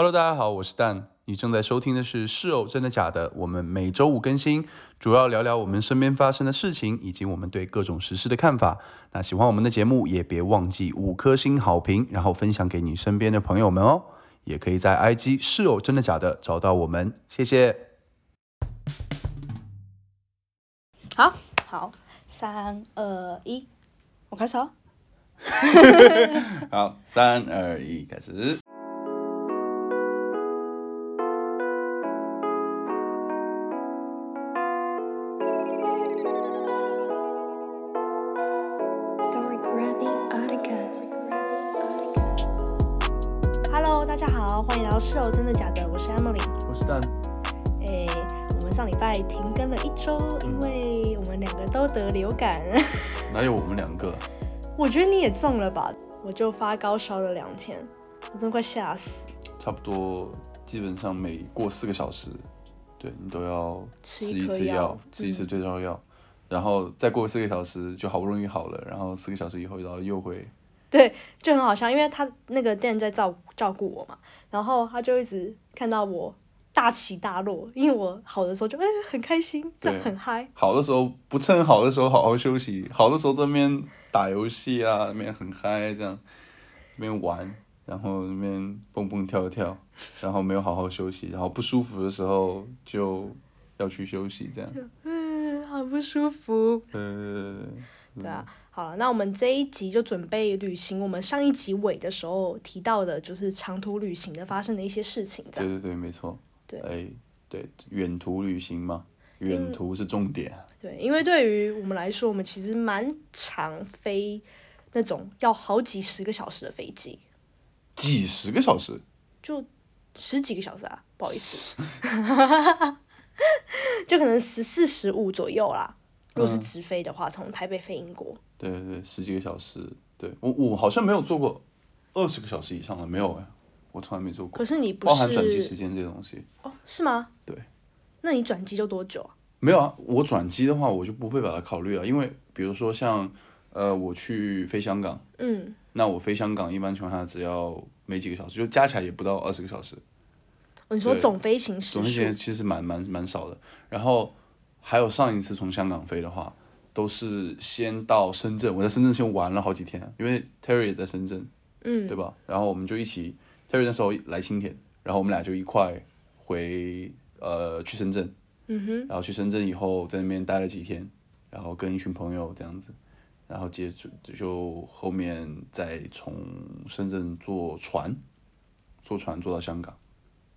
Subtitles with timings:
[0.00, 1.08] Hello，大家好，我是蛋。
[1.26, 4.66] 你正在收听的是《是偶真的假的》，我们每周五更新，
[4.98, 8.78] 主要聊聊我们身边发生的事情，以及我们对各种时事的看法。
[9.12, 14.04] 那喜欢我们的节目，也别忘记五颗星好评，然后分享给你身边的朋友们哦。
[14.44, 17.76] 也可以在 IG《是偶真的假的》找到我们，谢谢。
[21.14, 21.34] 好
[21.66, 21.92] 好，
[22.26, 23.68] 三二一，
[24.30, 24.70] 我开始哦。
[26.70, 28.58] 好，三二一，开始。
[45.12, 46.40] 好，欢迎来到室友真的假的，我是 Emily。
[46.68, 47.00] 我是蛋，
[47.86, 48.06] 诶，
[48.56, 52.60] 我们上礼拜停更了一周，因为我们两个都得流感。
[53.32, 54.14] 哪有我们两个？
[54.78, 55.92] 我觉得你也中了吧？
[56.24, 57.78] 我就发高烧了两天，
[58.32, 59.26] 我真的快吓死。
[59.58, 60.30] 差不多，
[60.64, 62.30] 基本上每过四个小时，
[62.96, 66.00] 对你都要吃吃一次药，吃一次退烧药，
[66.48, 70.46] 然后再过四个小时就好不容易好了，然后四个小时以后然后又会，
[70.92, 74.18] 对，就很好笑，因为他那个店在照照顾我嘛，
[74.50, 76.34] 然后他就一直看到我
[76.72, 80.48] 大起大落，因为我好的时候就哎、很开心，这样很嗨。
[80.52, 86.18] 好的时候不趁好的时候好好休息，好的时候在那边打游戏啊，那边很嗨这样，
[86.96, 87.54] 那边玩，
[87.86, 89.76] 然后那边蹦蹦跳跳，
[90.20, 93.30] 然后没有好好休息，然后不舒服的时候就
[93.78, 94.70] 要去休息这样，
[95.04, 96.82] 嗯，好不舒服。
[96.92, 97.56] 呃，
[98.16, 101.00] 对啊，好了，那我们这一集就准备旅行。
[101.00, 105.44] 我们上一集尾的时候提到的，就是长途旅行的发生的一些事情。
[105.52, 107.06] 对对对，没错，对哎，
[107.48, 109.04] 对，远途旅行嘛，
[109.40, 110.56] 远途是重点。
[110.80, 114.40] 对，因为对于我们来说，我们其实蛮常飞
[114.92, 117.18] 那种要好几十个小时的飞机，
[117.96, 119.00] 几十个小时，
[119.42, 119.64] 就
[120.14, 121.76] 十几个小时啊，不好意思，
[124.06, 125.92] 就可能十四十五左右啦。
[126.34, 129.80] 如果是直飞的话，从台北飞英国，对对对，十几个小时。
[130.18, 131.62] 对我我好像没有做过
[132.12, 133.46] 二十个小时以上的，没有哎，
[133.90, 136.44] 我从来没做过可，是你不包含转机时间这些东西。
[136.62, 136.70] 哦？
[136.84, 137.28] 是吗？
[137.46, 137.56] 对。
[138.20, 139.32] 那你转机就多久啊？
[139.60, 143.32] 没有啊，我转机的话，我就不会把它考虑啊，因为比如说像
[143.72, 149.96] 呃，我去飞香港，嗯，那我飞香港一般情况下只要没几个小时，就加起来也不到二十个小时，
[150.88, 153.56] 哦你说总飞行时数总时间其实蛮蛮蛮少的。
[153.88, 154.34] 然后
[154.80, 156.54] 还有上一次从香港飞的话，
[156.92, 161.46] 都是先到深圳，我在深圳先玩了好几天，因为 Terry 也在深圳，
[161.82, 162.06] 嗯。
[162.06, 162.34] 对吧？
[162.46, 163.36] 然后我们就一起
[163.70, 166.04] ，Terry 那时候来青田，然后我们俩就一块
[166.36, 168.32] 回呃去深圳，
[168.66, 171.08] 嗯哼，然后去深圳以后在那边待了几天，
[171.50, 172.92] 然后跟一群朋友这样子，
[173.46, 176.34] 然后接着就后面再从
[176.88, 178.14] 深圳坐船，
[179.02, 179.96] 坐船坐到香港，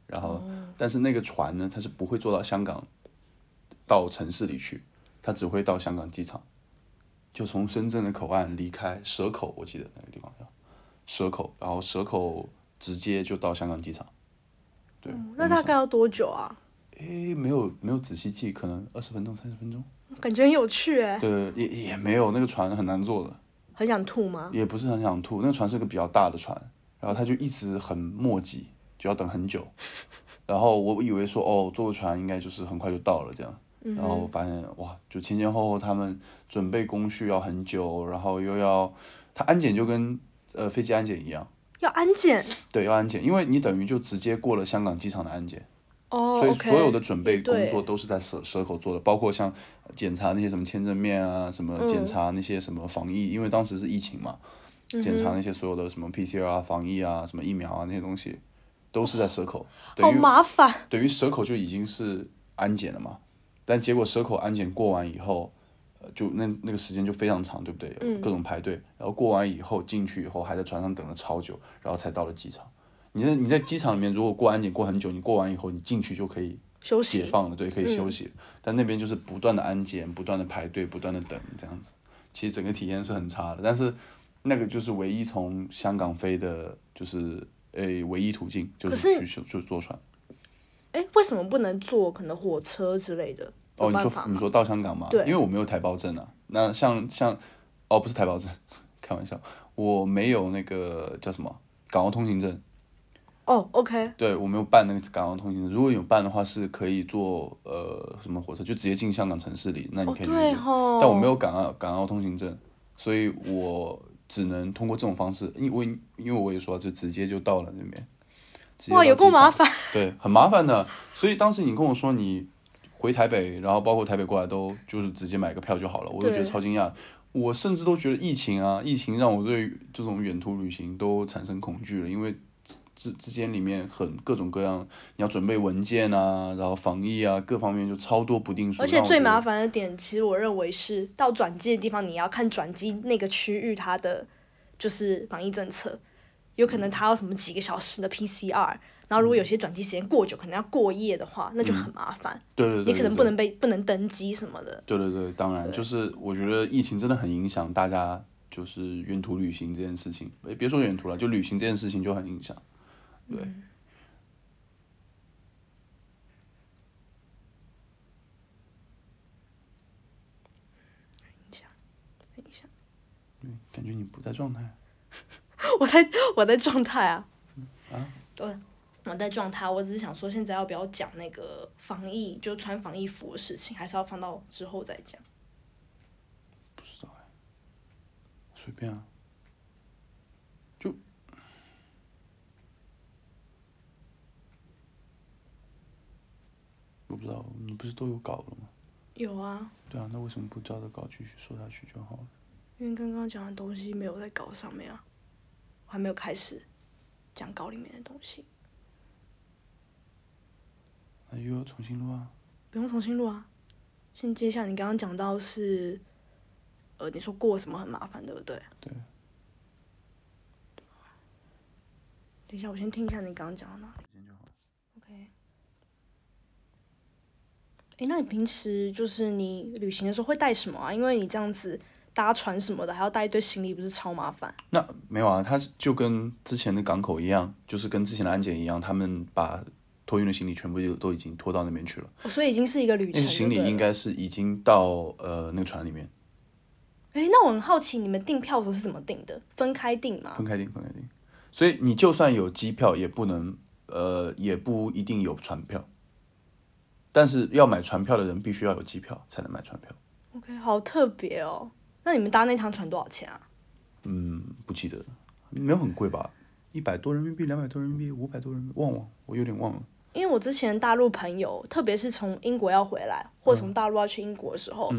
[0.08, 0.44] 然后、
[0.78, 2.86] 但是那个船呢，它是不会坐到香港
[3.88, 4.84] 到城市里去，
[5.24, 6.44] 它只会到香港机场，
[7.34, 10.46] 就从深圳的口岸离开蛇口，我记得那个地方叫
[11.08, 14.06] 蛇口，然后蛇口直接就到香港机场。
[15.02, 16.56] 对，那大概要多久啊？
[16.98, 19.84] 诶，没有没有仔细记，可能二十分钟、三十分钟。
[20.20, 23.36] 感觉很有趣哎，对，也也没有那个船很难坐的，
[23.74, 24.52] 很想吐吗？
[24.54, 25.42] 也不是很想吐。
[25.42, 26.56] 那个船是个比较大的船，
[27.00, 28.66] 然后他就一直很磨叽，
[29.00, 29.66] 就要等很久。
[30.46, 38.94] 然后我以为说哦，坐个船应该就是很快就到了这样，然后发现哇，就前前后后他们准备工序要很久，然后又要
[39.36, 40.20] 他安检就跟
[40.54, 41.46] 呃飞机安检一样，
[41.80, 42.46] 要安检？
[42.72, 45.66] 对，要安检，因为你等于就直接过了香港机场的安检。
[46.10, 49.52] 哦所以所有的准备工作都是在蛇蛇口做的，包括像
[49.96, 54.38] 检查那些什么签证面啊，什么嗯检查那些什么防疫，因为当时是疫情嘛，
[54.94, 58.38] 嗯检查那些所有的什么 PCR 啊、防疫啊、什么疫苗啊那些东西，
[58.92, 60.72] 都是在蛇口，好等于麻烦。
[60.88, 63.18] 等于蛇口就已经是安检了嘛，
[63.66, 65.52] 但结果蛇口安检过完以后，
[66.00, 67.96] 呃，就那那个时间就非常长，对不对？
[68.02, 72.66] 嗯各种排队，然后过完以后进去以后还在船上等了超久，然后才到了机场。
[73.14, 78.32] 你在你在机场里面，如果过安检过很久，你过完以后你进去就可以休息，解放了，对，可以休息。
[78.62, 81.94] 但那边就是不断的安检，不断的排队，不断的等这样子，
[82.34, 83.62] 其实整个体验是很差的。
[83.64, 83.94] 但是
[84.42, 89.98] 那个就是唯一从香港飞的，就是诶唯一途径，就是去就坐船。
[90.94, 93.52] 哎，为什么不能坐可能火车之类的？
[93.78, 93.98] 哦，你？
[93.98, 95.08] 说你说到香港吗？
[95.12, 96.28] 对因为我没有台胞证啊。
[96.48, 97.38] 那像像
[97.90, 98.50] 哦，不是台胞证，
[99.02, 99.40] 开玩笑，
[99.76, 101.54] 我没有那个叫什么
[101.90, 102.62] 港澳通行证。
[103.46, 110.28] 哦，OK，对我没有办那个港澳通行证，如果有办的话，是可以坐呃什么火车，就直接进香港城市里，那你哦可以
[111.02, 112.58] 但我没有港澳港澳通行证，
[112.96, 115.86] 所以我只能通过这种方式，因为
[116.16, 118.08] 因为我也说就直接就到了那边，
[118.90, 119.68] 哇，有够麻烦。
[119.94, 120.86] 对，很麻烦的。
[121.14, 122.46] 所以当时你跟我说你
[122.92, 126.92] 回台北，然后包括台北过来都就是直接买个票就好了，我都觉得超惊讶。
[127.32, 132.32] 我甚至都觉得疫情啊，疫情让我对这种远途旅行都产生恐惧了，因为
[132.64, 138.84] 之之之间里面很各种各样，你要准备文件啊，然后防疫啊，各方面就超多不定数。
[138.84, 139.42] 而且最麻。
[139.42, 144.26] 烦的点，其实我认为是到转机的地方，你要看转机那个区域它的
[144.78, 146.00] 就是防疫政策，
[146.56, 148.78] 有可能他要什么几个小时的 PCR，
[149.08, 152.42] 然后如果有些转机时间过久，可能要过夜的话，那就很麻烦。
[152.56, 154.84] 对对对对你可能不能被不能登机什么的。
[154.86, 160.32] 对对对，当然就是我觉得疫情真的很影响大家，就是远途旅行这件事情。
[160.44, 162.56] 诶别说远途了，就旅行这件事情就很影响。
[163.30, 163.48] 对
[173.72, 174.62] 感觉你不在状态。
[175.80, 177.28] 我在我在状态啊。
[178.36, 178.58] 对，
[179.06, 179.70] 我在状态。
[179.70, 185.22] 我只是想说，现在要不要讲那个防疫，就穿防疫服的事情，还是要放到之后再讲？
[186.76, 187.24] 不知道哎，
[188.56, 189.04] 随便啊。
[190.80, 190.90] 就
[197.08, 198.68] 我不知道，你不是都有稿了吗？
[199.14, 202.28] 有啊，对啊，那为什么不照着稿继续说下去就好了？
[202.80, 205.13] 因为刚刚讲的东西没有在稿上面啊，我
[205.94, 206.60] 还没有开始
[207.36, 208.44] 讲稿里面的东西，
[211.30, 212.32] 那又要重新录啊？
[212.72, 213.48] 不用重新录啊。
[214.12, 216.02] 先接下你刚刚讲到是，
[216.98, 218.60] 呃，你说过什么很麻烦，对不对？
[218.80, 218.92] 对。
[222.48, 224.04] 等一下，我先听一下你刚刚讲到哪里。
[224.98, 225.28] OK。
[228.00, 230.92] 哎，那你平时就是你旅行的时候会带什么啊？
[230.92, 231.80] 因为你这样子
[232.14, 234.54] 搭船什么的，还要带一堆行李，不是超麻烦？
[234.70, 239.64] 那没有啊，他就跟之前的港口一样，就是跟之前的安检一样，他们把
[240.06, 242.10] 托运的行李全部就都已经拖到那边去了。
[242.24, 246.10] 哦，所以已经是一个旅程就那行李应该是已经到呃那个船里面
[247.14, 249.42] 哎，那我很好奇，你们订票的时候是怎么订的？
[249.56, 250.34] 分开订吗？
[250.36, 251.08] 分开订，分开订。
[251.52, 253.56] 所以你就算有机票，也不能
[253.88, 255.88] 呃也不一定有船票。
[257.12, 259.92] 但是要买船票的人必须要有机票才能买船票。
[260.36, 261.70] OK，好特别哦。
[262.04, 263.40] 那你们搭那趟船多少钱啊？
[264.04, 265.06] 嗯，不记得了，
[265.50, 266.30] 没有很贵吧？
[266.72, 269.82] 一百多人民币，两百多人民币，五百多人民币，忘了，我有点忘了。
[270.14, 274.94] 因为我之前大陆朋友，特别是从英国要回来，或者从大陆要去英国的时候，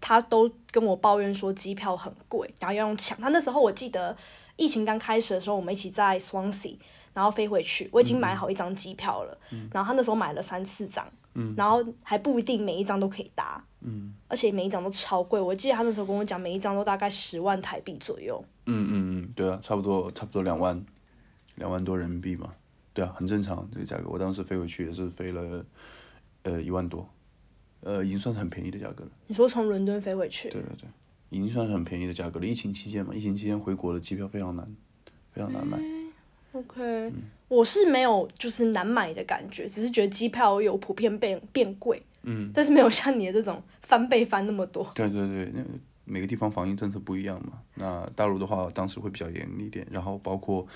[0.00, 3.18] 他都跟我抱怨说机票很贵，然后要用抢。
[3.20, 4.16] 他那时候我记得
[4.56, 6.76] 疫情刚开始的时候，我们一起在 Swansea，
[7.14, 9.38] 然后飞回去，我已经买好一张机票了，
[9.72, 11.06] 然后他那时候买了三四张，
[11.56, 15.40] 然后还不一定每一张都可以搭，嗯而且每一张都超贵。
[15.40, 18.42] 我记得他那时候跟我讲，每一张都大概十万台币左右。
[18.66, 20.84] 嗯嗯嗯，对啊，差不多差不多两万，
[21.56, 22.50] 两万多人民币嘛。
[22.94, 24.08] 对啊，很正常这个价格。
[24.08, 25.64] 我当时飞回去也是飞了，
[26.42, 27.08] 呃一万多，
[27.80, 29.10] 呃已经算是很便宜的价格了。
[29.26, 30.88] 你说从伦敦飞回去，对对对，
[31.30, 32.46] 已经算是很便宜的价格了。
[32.46, 34.66] 疫情期间嘛，疫情期间回国的机票非常难，
[35.32, 35.78] 非常难买。
[36.52, 37.12] OK，、
[37.48, 44.90] 我是没有就是难买的感觉，只是觉得机票有普遍变变贵，嗯，但是没有像你的这种翻倍翻那么多。
[44.94, 45.64] 对对对，那
[46.04, 47.62] 每个地方防疫政策不一样嘛。
[47.74, 50.66] 那大陆的话，当时会比较严一点，然后包括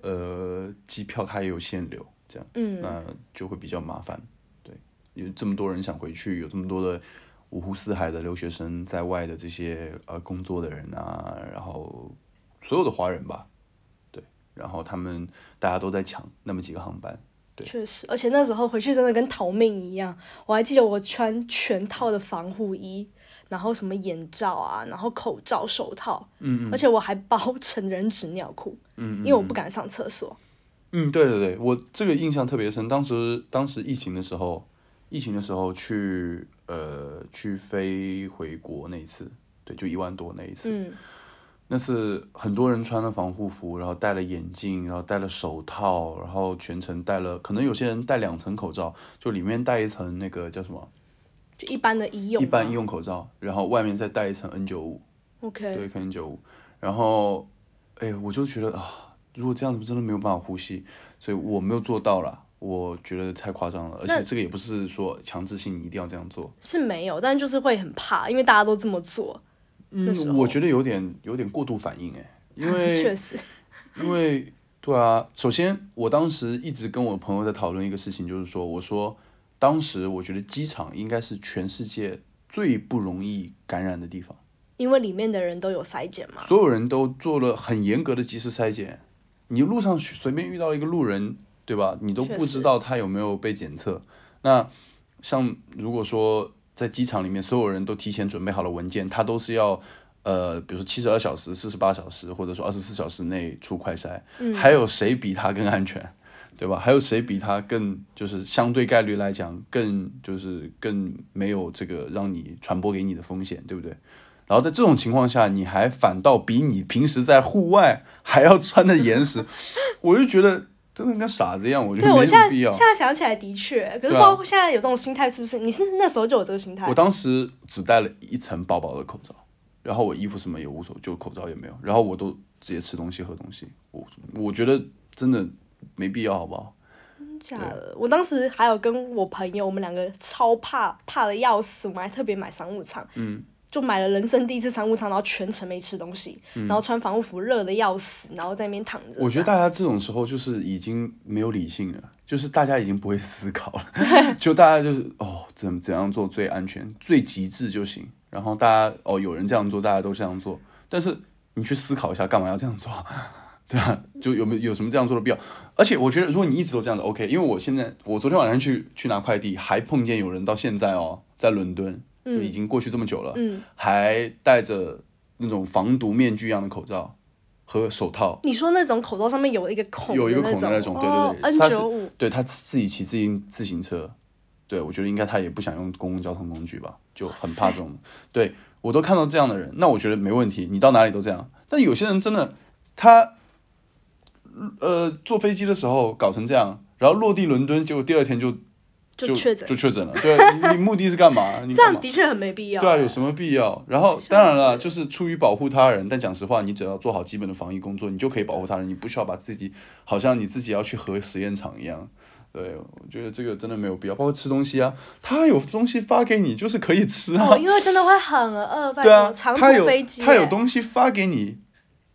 [0.00, 3.02] 呃机票它也有限流，这样，嗯，那
[3.34, 4.20] 就会比较麻烦。
[4.62, 4.74] 对，
[5.14, 7.00] 有这么多人想回去，有这么多的
[7.50, 12.10] 五湖四海的留学生在外的这些呃工作的人啊，然后
[12.62, 13.55] 所有的华人吧，对，
[14.56, 15.28] 然后他们
[15.60, 17.16] 大家都在抢那么几个航班。
[17.54, 20.18] 对确实，而且那时候回去真的跟逃命一样。
[20.44, 23.08] 我还记得我穿全套的防护衣，
[23.48, 30.36] 然后什么眼罩啊，然后口罩、手套，嗯而且我还包成人纸尿裤，嗯因为我不敢上厕所。
[30.92, 32.86] 嗯，对对对，我这个印象特别深。
[32.86, 34.68] 当时当时疫情的时候，
[35.08, 39.30] 疫情的时候去呃去飞回国那一次，
[39.64, 40.92] 对，就一万多那一次，嗯，
[41.68, 50.88] 那是很多人穿了防护服，然后戴了眼镜，然后戴了手套，然后全程戴了，可能有些人戴两层口罩，就里面戴一层那个叫什么？
[51.58, 52.40] 就一般的医用。
[52.42, 55.00] 一般医用口罩，然后外面再戴一层 N 九五
[55.40, 56.38] ，OK，对，N 九五，
[56.78, 57.48] 然后，
[57.98, 60.84] 哎，我就觉得啊，如果这样子真的没有办法呼吸，
[61.18, 69.40] 所以我没有做到啦，我觉得太夸张了，而且这个也不是说强制性你一定要这样做，是没有，但就是会很怕，因为大家都这么做。
[69.90, 73.38] 嗯，我觉得有点有点过度反应哎，因为 确实，
[74.00, 79.16] 因为对啊，首先我当时一直跟我朋友在讨论一个事情，就是说，我说
[79.58, 84.36] 当时我觉得机场应该是全世界最不容易感染的地方，
[84.76, 86.42] 因为里面的人都有筛检嘛。
[86.46, 89.00] 所有人都做了很严格的及时筛检，
[89.48, 91.98] 你路上随便遇到一个路人，对吧？
[92.00, 94.02] 你都不知道他有没有被检测。
[94.42, 94.68] 那
[95.22, 99.80] 像如果说在机场里面所有人都提前准备好了文件，他都是要
[100.22, 104.20] 呃，比如说七十二小时、四十八小时，或者说二十四小时内出快筛，
[104.54, 106.08] 还有谁比他更安全？
[106.58, 106.78] 对吧？
[106.78, 113.94] 还有谁比他更就是相对概率来讲更就是更没有这个让你传播给你的风险，对不对？
[114.46, 119.44] 然后在这种情况下，你还反倒比你平时在户外还要穿的严实，
[120.00, 120.66] 我就觉得
[120.96, 122.80] 真的跟傻子一样，我觉得对我现在没什么必要现。
[122.80, 125.58] 在想起来的确，可是不知对啊道现在有这种心态是不是？
[125.58, 126.94] 你是不是那时候就有这个心态我？
[126.94, 129.34] 当时只戴了一层薄薄的口罩，
[129.82, 133.68] 然后我衣服什么也无所谓，就口罩也没有，然后我都直接吃东西喝东西。
[133.90, 134.82] 我我觉得
[135.14, 135.46] 真的
[135.96, 136.74] 没必要，好不好？
[137.38, 143.44] 假的，我当时还有跟我朋友，我们两个超怕怕的要死，我们还特别买商务舱，嗯，
[143.76, 149.20] 就买了人生第一次商务舱，然后全程没吃东西，然后穿防护服，热的要死，然后在那边躺着。
[149.20, 153.84] 嗯我觉得大家这种时候就是已经没有理性了， 就是大家已经不会思考了，
[154.40, 158.08] 就大家就是哦怎怎样做最安全、最极致就行。
[158.30, 161.14] 然后大家哦有人这样做，大家都这样做，但是
[161.52, 162.90] 你去思考一下，干嘛要这样做？
[163.68, 165.36] 对吧，就有没有有什么这样做的必要？
[165.74, 173.62] 而且我觉得，如果你一直都这样子，OK，因为我现在我昨天晚上去去拿快递，还碰见有人到现在哦，在伦敦就已经过去这么久了，嗯。
[173.74, 175.00] 还戴着
[175.38, 177.16] 那种防毒面具一样的口罩
[177.64, 184.10] 和手套，你说那种口罩上面有一个孔的有一个孔的那种，种，对哦对对，，N 九五，对他自己骑自行自行车，
[184.68, 187.96] 对我觉得应该他也不想用公共交通工具吧，就很怕这种。
[188.32, 191.48] 对我都看到这样的人，那我觉得没问题，你到哪里都这样。
[191.68, 192.54] 但有些人真的，
[192.94, 193.34] 他
[194.80, 198.56] 呃坐飞机的时候搞成这样，然后落地伦敦，结果第二天就
[199.16, 200.14] 就就确诊就，确诊了。
[200.20, 201.62] 对，你你目的是干嘛？
[201.66, 201.72] 你？
[201.74, 202.80] 这样的确很没必要。
[202.80, 203.84] 对啊，有什么必要？
[203.88, 209.72] 然后当然了，就是出于保护他人，但讲实话，你只要做好基本的防疫工作，你就可以保护他人，你不需要把自己
[210.04, 212.08] 好像你自己要去核实验场一样。
[212.52, 214.14] 对，我觉得这个真的没有必要。
[214.14, 217.48] 包括吃东西啊，他有东西发给你，就是可以吃啊。
[217.50, 221.58] 哦，因为真的会很饿，拜对啊，，长途他有飞机耶，他有东西发给你，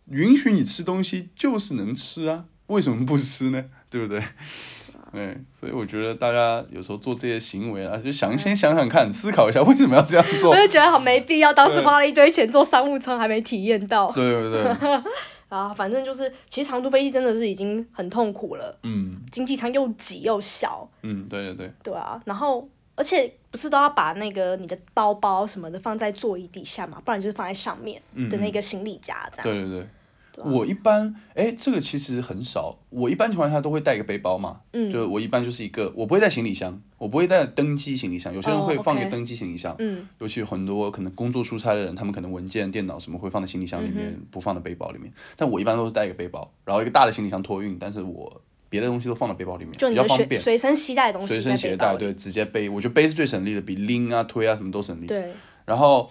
[0.08, 3.64] 允许你吃东西，就是能吃啊，为什么不吃呢？
[3.88, 4.20] 对不对？
[5.12, 10.56] 对，所以我觉得大家有时候做这些行为啊，就想先想想看，思考一下为什么要这样做我。
[10.56, 14.10] 就觉得好没必要，当时花了一堆钱坐商务舱，还没体验到。
[14.12, 15.02] 对对对，
[15.50, 28.00] 啊，反正就是，其实长途飞机真的是已经很痛苦了，嗯经济舱又挤又小，嗯，对对对，对啊，然后而且不是都要把那个你的包包什么的放在座椅底下嘛，不然就是放在上面
[28.30, 29.44] 的那个行李夹这样。
[29.44, 29.86] 对对对。
[30.38, 32.78] 我一般，哎，这个其实很少。
[32.88, 38.32] 我一般情况下都会带一个背包嘛，嗯就我一般就是一个，我不会带行李箱，我不会带登机行李箱。
[38.34, 45.12] 有些人哦会放一个登机行李箱，嗯尤其很多可能工作出差的人，他们可能文件、电脑什么会放在行李箱里面，不放在背包里面。
[45.36, 50.40] 但我一般都是带一个背包，然后一个大的行李箱托运，但是我别的东西都放在背包里面，就你比较方便。
[50.40, 55.06] 随身携带的东西随身携带，对，直接背，我觉得背是最省力的，比拎啊、推啊什么都省力。
[55.06, 55.32] 对，
[55.66, 56.10] 然后，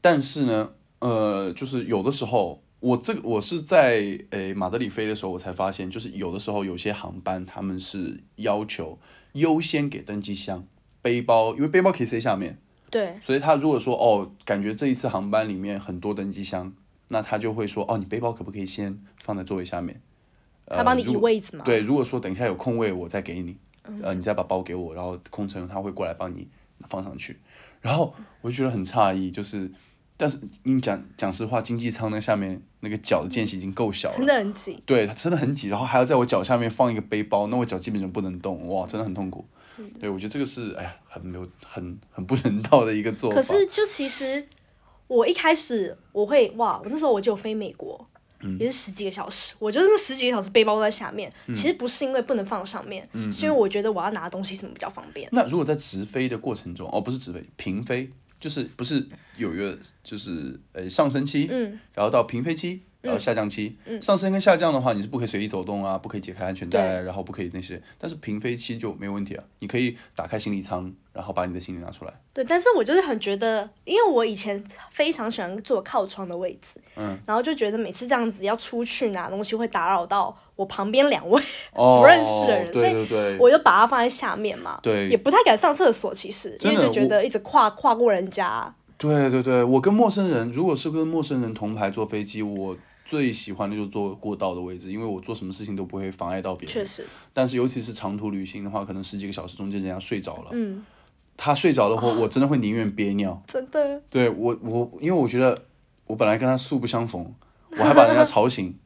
[0.00, 8.98] 但是呢，呃，就是有的时候，我这个我是在诶马德里飞的时候，我才发现，就是有的时候有些航班他们是要求
[9.32, 10.64] 优先给登机箱、
[11.02, 12.58] 背包，因为背包可以塞下面，
[12.90, 16.72] 对，所以他如果说哦，感觉这一次航班里面很多登机箱，
[17.08, 20.00] 那他就会说哦，你背包可不可以先放在座位下面？
[20.66, 21.64] 他帮你移位置嘛。
[21.64, 26.46] 对，如果说等一下有空位，我再给你，嗯呃，你再把包给我，然后空乘他会过来帮你
[26.90, 27.38] 放上去。
[27.80, 29.70] 然后我就觉得很诧异，就是，
[30.18, 34.82] 但是你讲讲实话，经济舱那下面那个脚的间隙已经够小了真了，的很挤。
[34.84, 39.46] 对，它真的很挤，然后还要在我脚下面放一个背包，那我脚基本上不能动，哇，真的很痛苦。
[39.78, 43.36] 嗯对，我觉得这个是哎呀，很没有 很很不人道的一个做法。
[43.36, 44.44] 可是就其实
[45.06, 48.04] 我一开始我会哇，我那时候我就飞美国。
[48.40, 51.28] 嗯也是十几个小时，我就是那十几个小时背包都在下面。
[51.46, 55.28] 嗯其实不是因为不能放上面，是因为我觉得我要拿东西什么比较方便。
[55.32, 58.08] 那如果在直飞的过程中，哦，不是直飞，平飞，
[58.40, 63.76] 就是不是有一个就是呃上升期，嗯，然后到平飞期，然后下降期。
[63.86, 67.80] 嗯上升跟下降的话，你是不可以随意走动啊，不可以解开安全带，然后不可以那些。
[67.98, 72.14] 但是平飞期就没有问题啊，你可以打开行李舱，然后把你的行李拿出来。
[72.32, 81.40] 对，但是我就是很觉得，因为我以前非常喜欢坐靠窗的位置，嗯，然后就觉得每次这样子要出去拿东西会打扰到我旁边两位，
[81.72, 84.80] 哦，不认识的人所以我就把它放在下面嘛。
[84.82, 88.74] 对也不太敢上厕所，其实因为就觉得一直跨跨过人家。
[88.96, 96.72] 对对对，我跟陌生人，如果是跟陌生人同排坐飞机，我最喜欢的就是坐过道的位置，因为我做什么事情都不会妨碍到别人。
[96.72, 100.84] 确实，但是尤其是长途旅行的话，可能十几个小时中间人家睡着了，嗯，
[101.36, 103.40] 他睡着的话，我真的会宁愿憋尿。
[103.46, 105.62] 真的，对我我，因为我觉得
[106.08, 107.32] 我本来跟他素不相逢，
[107.78, 108.76] 我还把人家吵醒，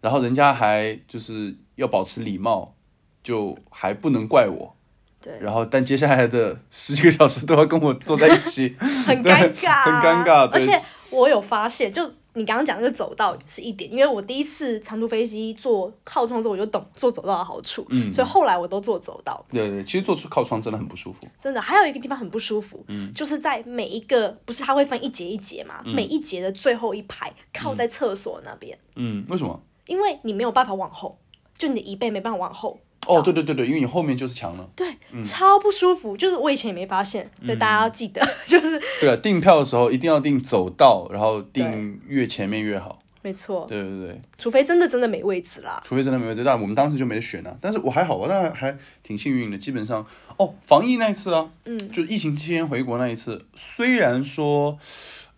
[0.00, 2.74] 然后人家还就是要保持礼貌，
[3.22, 4.74] 就还不能怪我。
[5.20, 18.12] 对，然后但接下来的十几个小时都要跟我坐在一起， 很尴尬，很尴尬而且我有发现，就你刚刚讲那个走道是一点，因为我第一次长途飞机坐靠窗的时候，我就懂坐走道的好处，嗯。
[18.12, 19.44] 所以后来我都坐走道。
[19.50, 21.26] 对对，其实坐出靠窗真的很不舒服。
[21.40, 23.12] 真的，还有一个地方很不舒服，嗯。
[23.12, 29.60] 就是在每一个不是它会分一节一节嘛，每一节的最后一排靠在厕所那边，嗯，为什么？
[29.88, 31.18] 因为你没有办法往后，
[31.54, 32.78] 就你的椅背没办法往后，
[33.08, 34.68] 哦，对对对对，因为你后面就是墙了。
[34.76, 34.86] 对，
[35.22, 36.16] 超不舒服。
[36.16, 43.00] 就是我以前也没发现，所以大家要记得， 就是对啊，订票的时候一定要订走道，然后订越前面越好。
[43.20, 45.82] 没错，对对对，除非真的真的没位置啦。
[45.84, 47.54] 除非真的没位置，但我们当时就没得选啊。
[47.60, 54.78] 但是我还好，我当然还挺幸运的，基本上哦，防疫那一次啊，嗯，就疫情期间回国那一次，虽然说，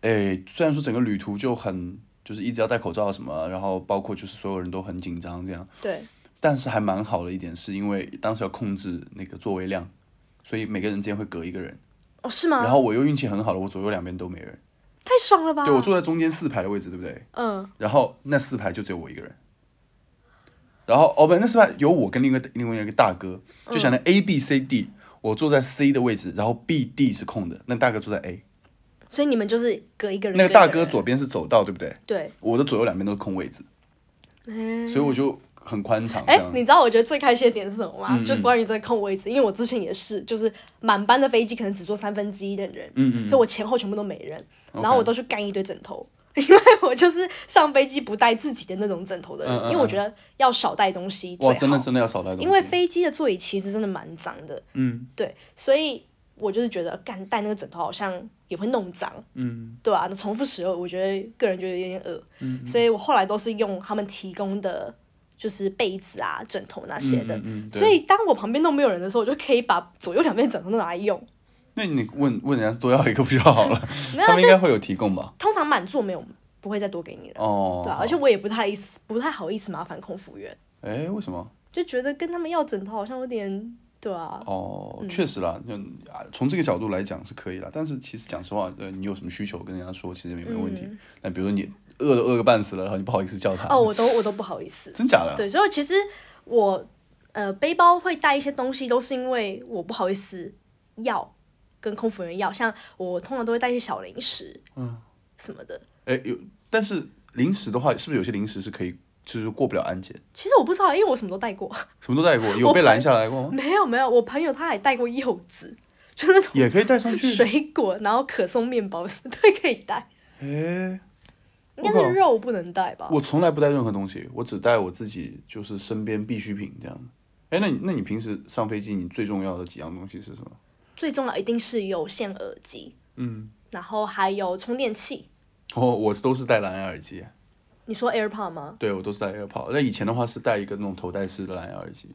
[0.02, 6.02] 哎，虽然说整个旅途就很就是一直要戴口罩啊什么，然后包括就是所有人都很紧张这样，对，
[6.38, 9.88] 但是还蛮好的一点是因为当时要控制那个座位量，
[10.42, 11.78] 所以每个人之间会隔一个人。
[12.22, 12.62] 哦，是吗？
[12.62, 14.58] 然后我又运气很好的，我左右两边都没人，
[15.04, 15.64] 太爽了吧？
[15.64, 17.24] 对我坐在中间四排的位置，对不对？
[17.32, 19.34] 嗯，然后那四排就只有我一个人。
[20.84, 24.90] 然后哦不，那四排有我跟另外另外一个大哥，就想着 A B C D，
[25.22, 28.42] 我坐在 C 的位置，然后 B D 是空的，那大哥坐在 A，
[29.10, 31.94] 所以你们就是隔一个人那个大哥左边是走道，对不对？
[32.06, 33.62] 对，我的左右两边都是空位置，
[34.46, 34.86] 哎。
[34.88, 36.50] 所以我就很宽敞这哎、样。
[36.54, 38.08] 你知道我觉得最开心的点是什么吗？
[38.12, 38.24] 嗯嗯。
[38.24, 40.50] 就关于这个空位置，因为我之前也是，就是
[40.80, 46.06] 满班的飞机可能只坐三分之一的人，嗯嗯所以我前后全部都没人，然后我都去干一堆枕头。
[46.36, 52.44] 因为我就是上飞机不带自己的那种枕头的人，嗯嗯因为我觉得要少带东西最哇，真的真的要少带东西。
[52.44, 55.04] 因为飞机的座椅其实真的蛮脏的，嗯。
[55.16, 56.04] 对，所以
[56.40, 58.12] 我就是觉得干带那个枕头好像
[58.48, 64.92] 也会弄脏，嗯对啊，那重复使用，我觉得个人觉得有点恶，嗯所以我后来都是用他们提供的，
[65.36, 67.40] 就是被子啊、枕头那些的。
[67.44, 71.22] 嗯所以当我旁边都没有人的时候，我就可以把左右两边枕头都拿来用。
[71.74, 73.80] 那你问问人家多要一个不就好了？
[74.16, 75.32] 没有啊，他们应该会有提供吧？
[75.38, 76.22] 通常满座没有
[76.60, 81.48] 不会再多给你了，哦，对啊，而且我也不太意思，不太好意思麻烦空服员，哎，为什么？
[81.72, 85.74] 就觉得跟他们要枕头好像有点，对啊，哦，确实啦，就
[86.10, 87.68] 啊从这个角度来讲是可以啦。
[87.70, 90.88] 但是其实讲实话，呃，你有什么需求跟人家说，其实也没有问题。
[91.20, 94.90] 那比如说你饿都饿个半死了，然后你不好意思叫他，嗯哦，我都我都不好意思。
[94.92, 95.34] 真假的？
[95.36, 95.92] 对，所以其实
[96.44, 96.88] 我
[97.32, 100.50] 呃背包会带一些东西，都是因为我不好意思
[100.96, 101.34] 要
[101.78, 104.96] 跟空服员要，像我通常都会带一些小零食，嗯，
[105.36, 105.78] 什么的。
[106.06, 106.34] 哎，有，
[106.70, 108.96] 但是零食的话，是不是有些零食是可以，
[109.34, 110.14] 就是过不了安检？
[110.34, 111.70] 其实我不知道，因为我什么都带过。
[112.00, 113.50] 什么都带过， 有被拦下来过吗？
[113.52, 115.76] 没有没有，我朋友他还带过柚子，
[116.14, 117.30] 就是那种也可以带上去。
[117.32, 120.08] 水果，然后可颂面包什么都可以带。
[120.40, 121.00] 哎，
[121.76, 123.08] 应该是肉不能带吧？
[123.10, 127.00] 我从来不带任何东西，我只带我自己就是身边必需品这样。
[127.50, 130.50] 哎，那你那你平时上飞机，你最重要的几样东西是什么？
[130.96, 135.28] 最重要一定是有线耳机，嗯，然后还有充电器。
[135.74, 137.24] 哦，我都是戴蓝牙耳机。
[137.90, 138.76] 你说 AirPod 吗？
[138.78, 139.72] 对，我都是戴 AirPod。
[139.72, 142.08] 那以前的话是戴一个那种头戴式的蓝牙耳机。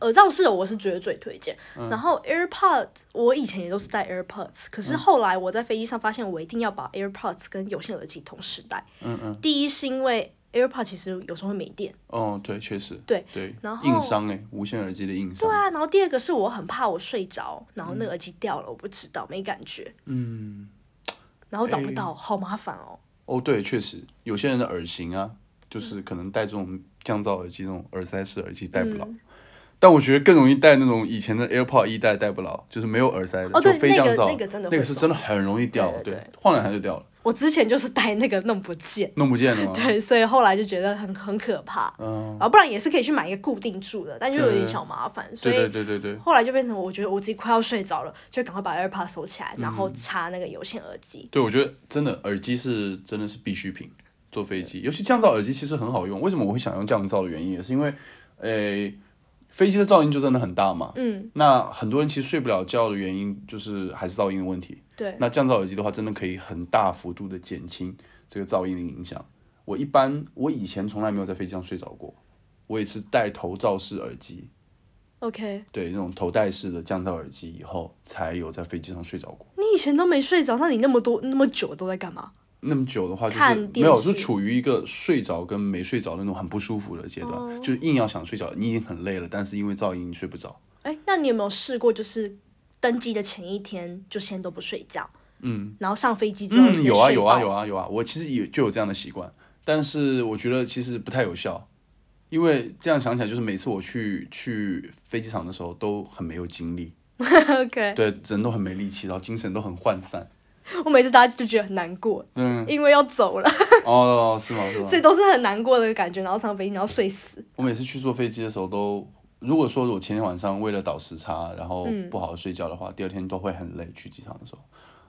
[0.00, 8.82] 耳罩式的我是觉得最推荐，嗯然后 AirPods 我以前也都是戴 AirPods，可是嗯后来我在飞机上发现我一定要把 AirPods 跟有线耳机同时戴。
[9.02, 9.38] 嗯嗯。
[9.42, 12.94] 第一是因为 AirPods 其实有时候会没电，哦，对，确实。
[13.06, 13.54] 对对。
[13.60, 15.46] 然后硬伤哎，无线耳机的硬伤。
[15.46, 20.70] 对啊，然后第二个是我很怕我睡着，然后那个耳机掉了，我不知道没感觉，嗯。
[21.50, 22.98] 然后找不到，好麻烦哦。
[23.28, 25.36] 哦，对，确实，有些人的耳型啊，
[25.68, 29.06] 就是可能戴这种降噪耳机、这种耳塞式耳机戴不了。
[29.78, 39.72] 但我觉得更容易戴那种以前的 AirPod 一代戴不牢，就是没有耳塞的，哦对就非降噪，那个那个真的那个是真的很容易掉，对对对晃两下就掉了，我之前就是戴那个弄不见，弄不见了吗？
[39.76, 41.92] 对，所以后来就觉得很很可怕。
[41.98, 46.16] 嗯，啊，不然也是可以去买一个固定住的，但就有点小麻烦，所对以对对对对。
[46.16, 51.28] 后来就变成我觉得我自己快要睡着了，就赶快把 AirPods 收起来，然嗯后插那个有线耳机。
[51.30, 53.88] 对，我觉得真的耳机是真的是必需品，
[54.32, 56.20] 坐飞机，尤其降噪耳机其实很好用。
[56.20, 57.92] 为什么我会想用降噪的原因，也是因为，
[58.40, 58.94] 诶、
[59.48, 60.92] 飞机的噪音就真的很大嘛。
[60.96, 64.82] 嗯，那很多人其实睡不了觉的原因，就是还是噪音的问题。
[64.96, 67.96] 对，那降噪耳机的话，真的可以很大幅度的减轻
[68.28, 69.24] 这个噪音的影响。
[69.64, 72.14] 我一般我以前从来没有在飞机上睡着过，
[72.66, 74.48] 我也是戴头罩式耳机
[75.20, 79.46] ，OK，对那种头戴式的降噪耳机以后，才有在飞机上睡着过。
[79.56, 82.32] 你以前都没睡着，那你那么多那么久都在干嘛？
[82.60, 87.58] 那么久的话，就是没有，视就处于一个睡着跟没睡着那种很不舒服的阶段，哦。
[87.60, 90.60] 就是硬要想睡着，你已经很累了，但是因为噪音你睡不着。
[90.82, 92.36] 哎，那你有没有试过，就是
[92.80, 95.08] 登机的前一天就先都不睡觉，
[95.40, 99.30] 嗯，然后上飞机之后嗯，有啊有啊有啊，啊有啊，我其实也就有这样的习惯，
[99.64, 101.68] 但是我觉得其实不太有效，
[102.30, 110.26] 因为这样想起来，就是每次我去去飞机场的时候都很没有精力， OK，对，人都很没力气，然后精神都很涣散。
[110.84, 113.50] 我每次大家就觉得很难过，嗯，因为要走了，
[113.84, 114.62] 哦，是吗？
[114.72, 114.84] 是吗？
[114.86, 117.44] 所以都是很难过的感觉，然后上飞机然后睡死。
[117.56, 119.06] 我每次去坐飞机的时候都，
[119.38, 123.90] 如果说我前天晚上为了倒时差，然后嗯不好好睡觉的话，第二天都会很累。
[123.94, 124.60] 去机场的时候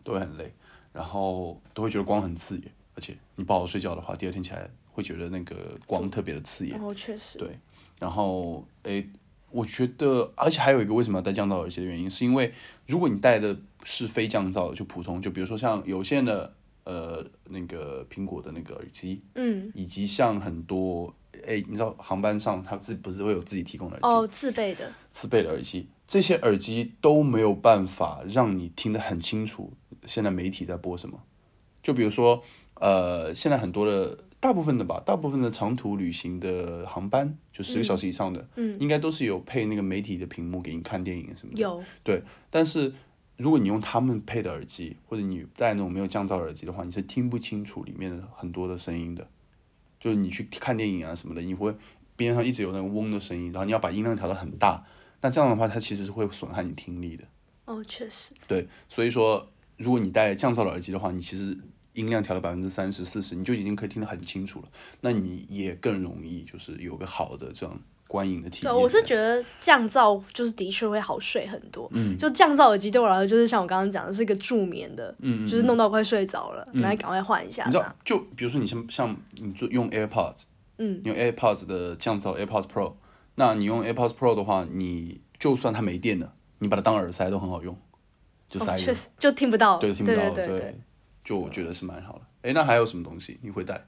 [0.04, 0.54] 都会很累，
[0.94, 6.76] 然后都会觉得光很刺眼，而且你不好好睡觉的话，第二天起来会觉得那个光特别的刺眼。
[6.76, 7.60] 然后确实，对
[8.00, 9.08] 然后诶，
[9.52, 12.54] 我觉得，而且还有一个为什么要戴降噪耳机的原因，是因为
[12.88, 21.14] 如果你戴的是非降噪的，就普通，就比如说像有线的呃那个苹果的那个耳机，嗯，以及像很多
[21.48, 29.74] 哎，你知道航班上它自不是会有自己提供的耳机，哦，自备的，自备的耳机，这些耳机都没有办法让你听得很清楚
[30.06, 31.22] 现在媒体在播什么。
[31.82, 32.44] 就比如说，
[32.76, 41.62] 呃，现在很多的大部分的吧，大部分的长途旅行的航班，就十个小时以上的，嗯应该都是有配那个媒体的屏幕给你看电影什么的。
[41.62, 42.94] 有，对，但是
[43.38, 49.28] 如果你用他们配的耳机，或者你戴那种没有降噪耳机的话，你是听不清楚里面的很多的声音的。
[50.00, 51.76] 就是你去看电影啊什么的，你会
[52.16, 54.86] 边上一直有那个嗡的声音，然后你要把音量调到很大，
[55.20, 57.26] 那这样的话，它其实是会损害你听力的。
[57.66, 61.58] 哦，确实，对，所以说，如果你戴降噪的耳机的话，你其实
[62.00, 64.68] 音量调到百分之三十、四十，你就已经可以听得很清楚了。
[65.02, 68.82] 那你也更容易就是有个好的这样观影的体对，验。
[68.82, 71.90] 我是觉得降噪就是的确会好睡很多。
[71.94, 80.44] 嗯，就降噪耳机对我来说，就是像我刚刚讲的，是一个助眠的，嗯就是弄到快睡着了，然后赶快换一下你知道。，就比如说你像像你做用 AirPods，
[80.78, 82.94] 嗯，用 AirPods 的降噪 AirPods Pro，
[83.36, 87.78] 那你用 AirPods Pro 的话，你就算它没电了，你把它当耳塞都很好用，
[88.50, 90.80] 就塞确实就听不到，对，听不到，对对对。
[91.24, 92.22] 就我觉得是蛮好的。
[92.42, 93.86] 哎，那还有什么东西你会带？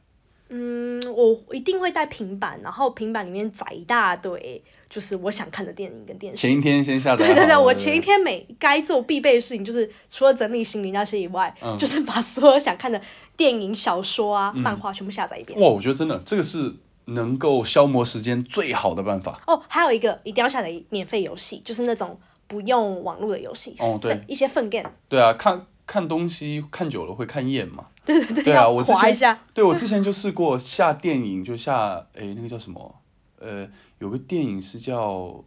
[0.53, 6.41] 嗯，我一定会带平板，然后平板里面载一大堆，就是我想看的电影跟电视。
[6.41, 7.25] 前一天先下载。
[7.25, 13.01] 对对对，我前一天每该做必备的事情，就是除了整理行李那些以外，嗯就是把所有想看的
[13.37, 15.57] 电影、小说啊、漫画全部下载一遍。
[15.57, 19.41] 哇，我觉得真的这个是能够消磨时间最好的办法。
[19.47, 23.77] 哦，还有一个一定要下载免费游戏，就是那种不用网络的游戏。
[23.79, 24.91] 哦对一些粪 game。
[25.07, 27.87] 对啊，看看东西看久了会看厌嘛。
[28.05, 29.37] 对对对，对啊我之前。
[29.53, 33.01] 对我之前就试过下电影，就下诶那个叫什么？
[33.39, 33.67] 呃，
[33.99, 35.43] 有个电影是叫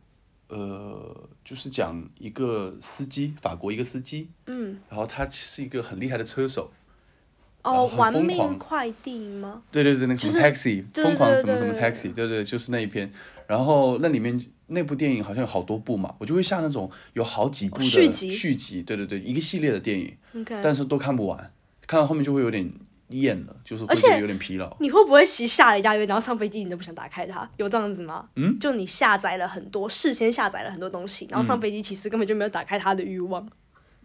[0.49, 6.71] 呃，就是讲一个司机，法国一个司机，嗯，然后他是一个很厉害的车手。
[7.63, 9.63] 哦，疯狂快递吗？
[9.73, 13.11] 对对对，那个什么就是 taxi，对疯狂什么什么 taxi，对对，就是那一篇。
[13.47, 14.39] 然后那里面
[14.75, 20.13] 那部电影好像有好多部嘛，我就会下那种有好几部的续集续集，对对对，一个系列的电影。
[20.63, 21.53] 但是都看不完，
[21.87, 22.69] 看到后面就会有点
[23.11, 24.77] 厌了，就是会而且觉得有点疲劳。
[24.81, 27.49] 你会不会其实下了一大堆，然后上飞机你都不想打开它？
[27.57, 28.27] 有这样子吗？
[28.35, 33.49] 嗯，就你下载了很多，事先下载了很多东西，然后上飞机其实根本就没有打开它的欲望。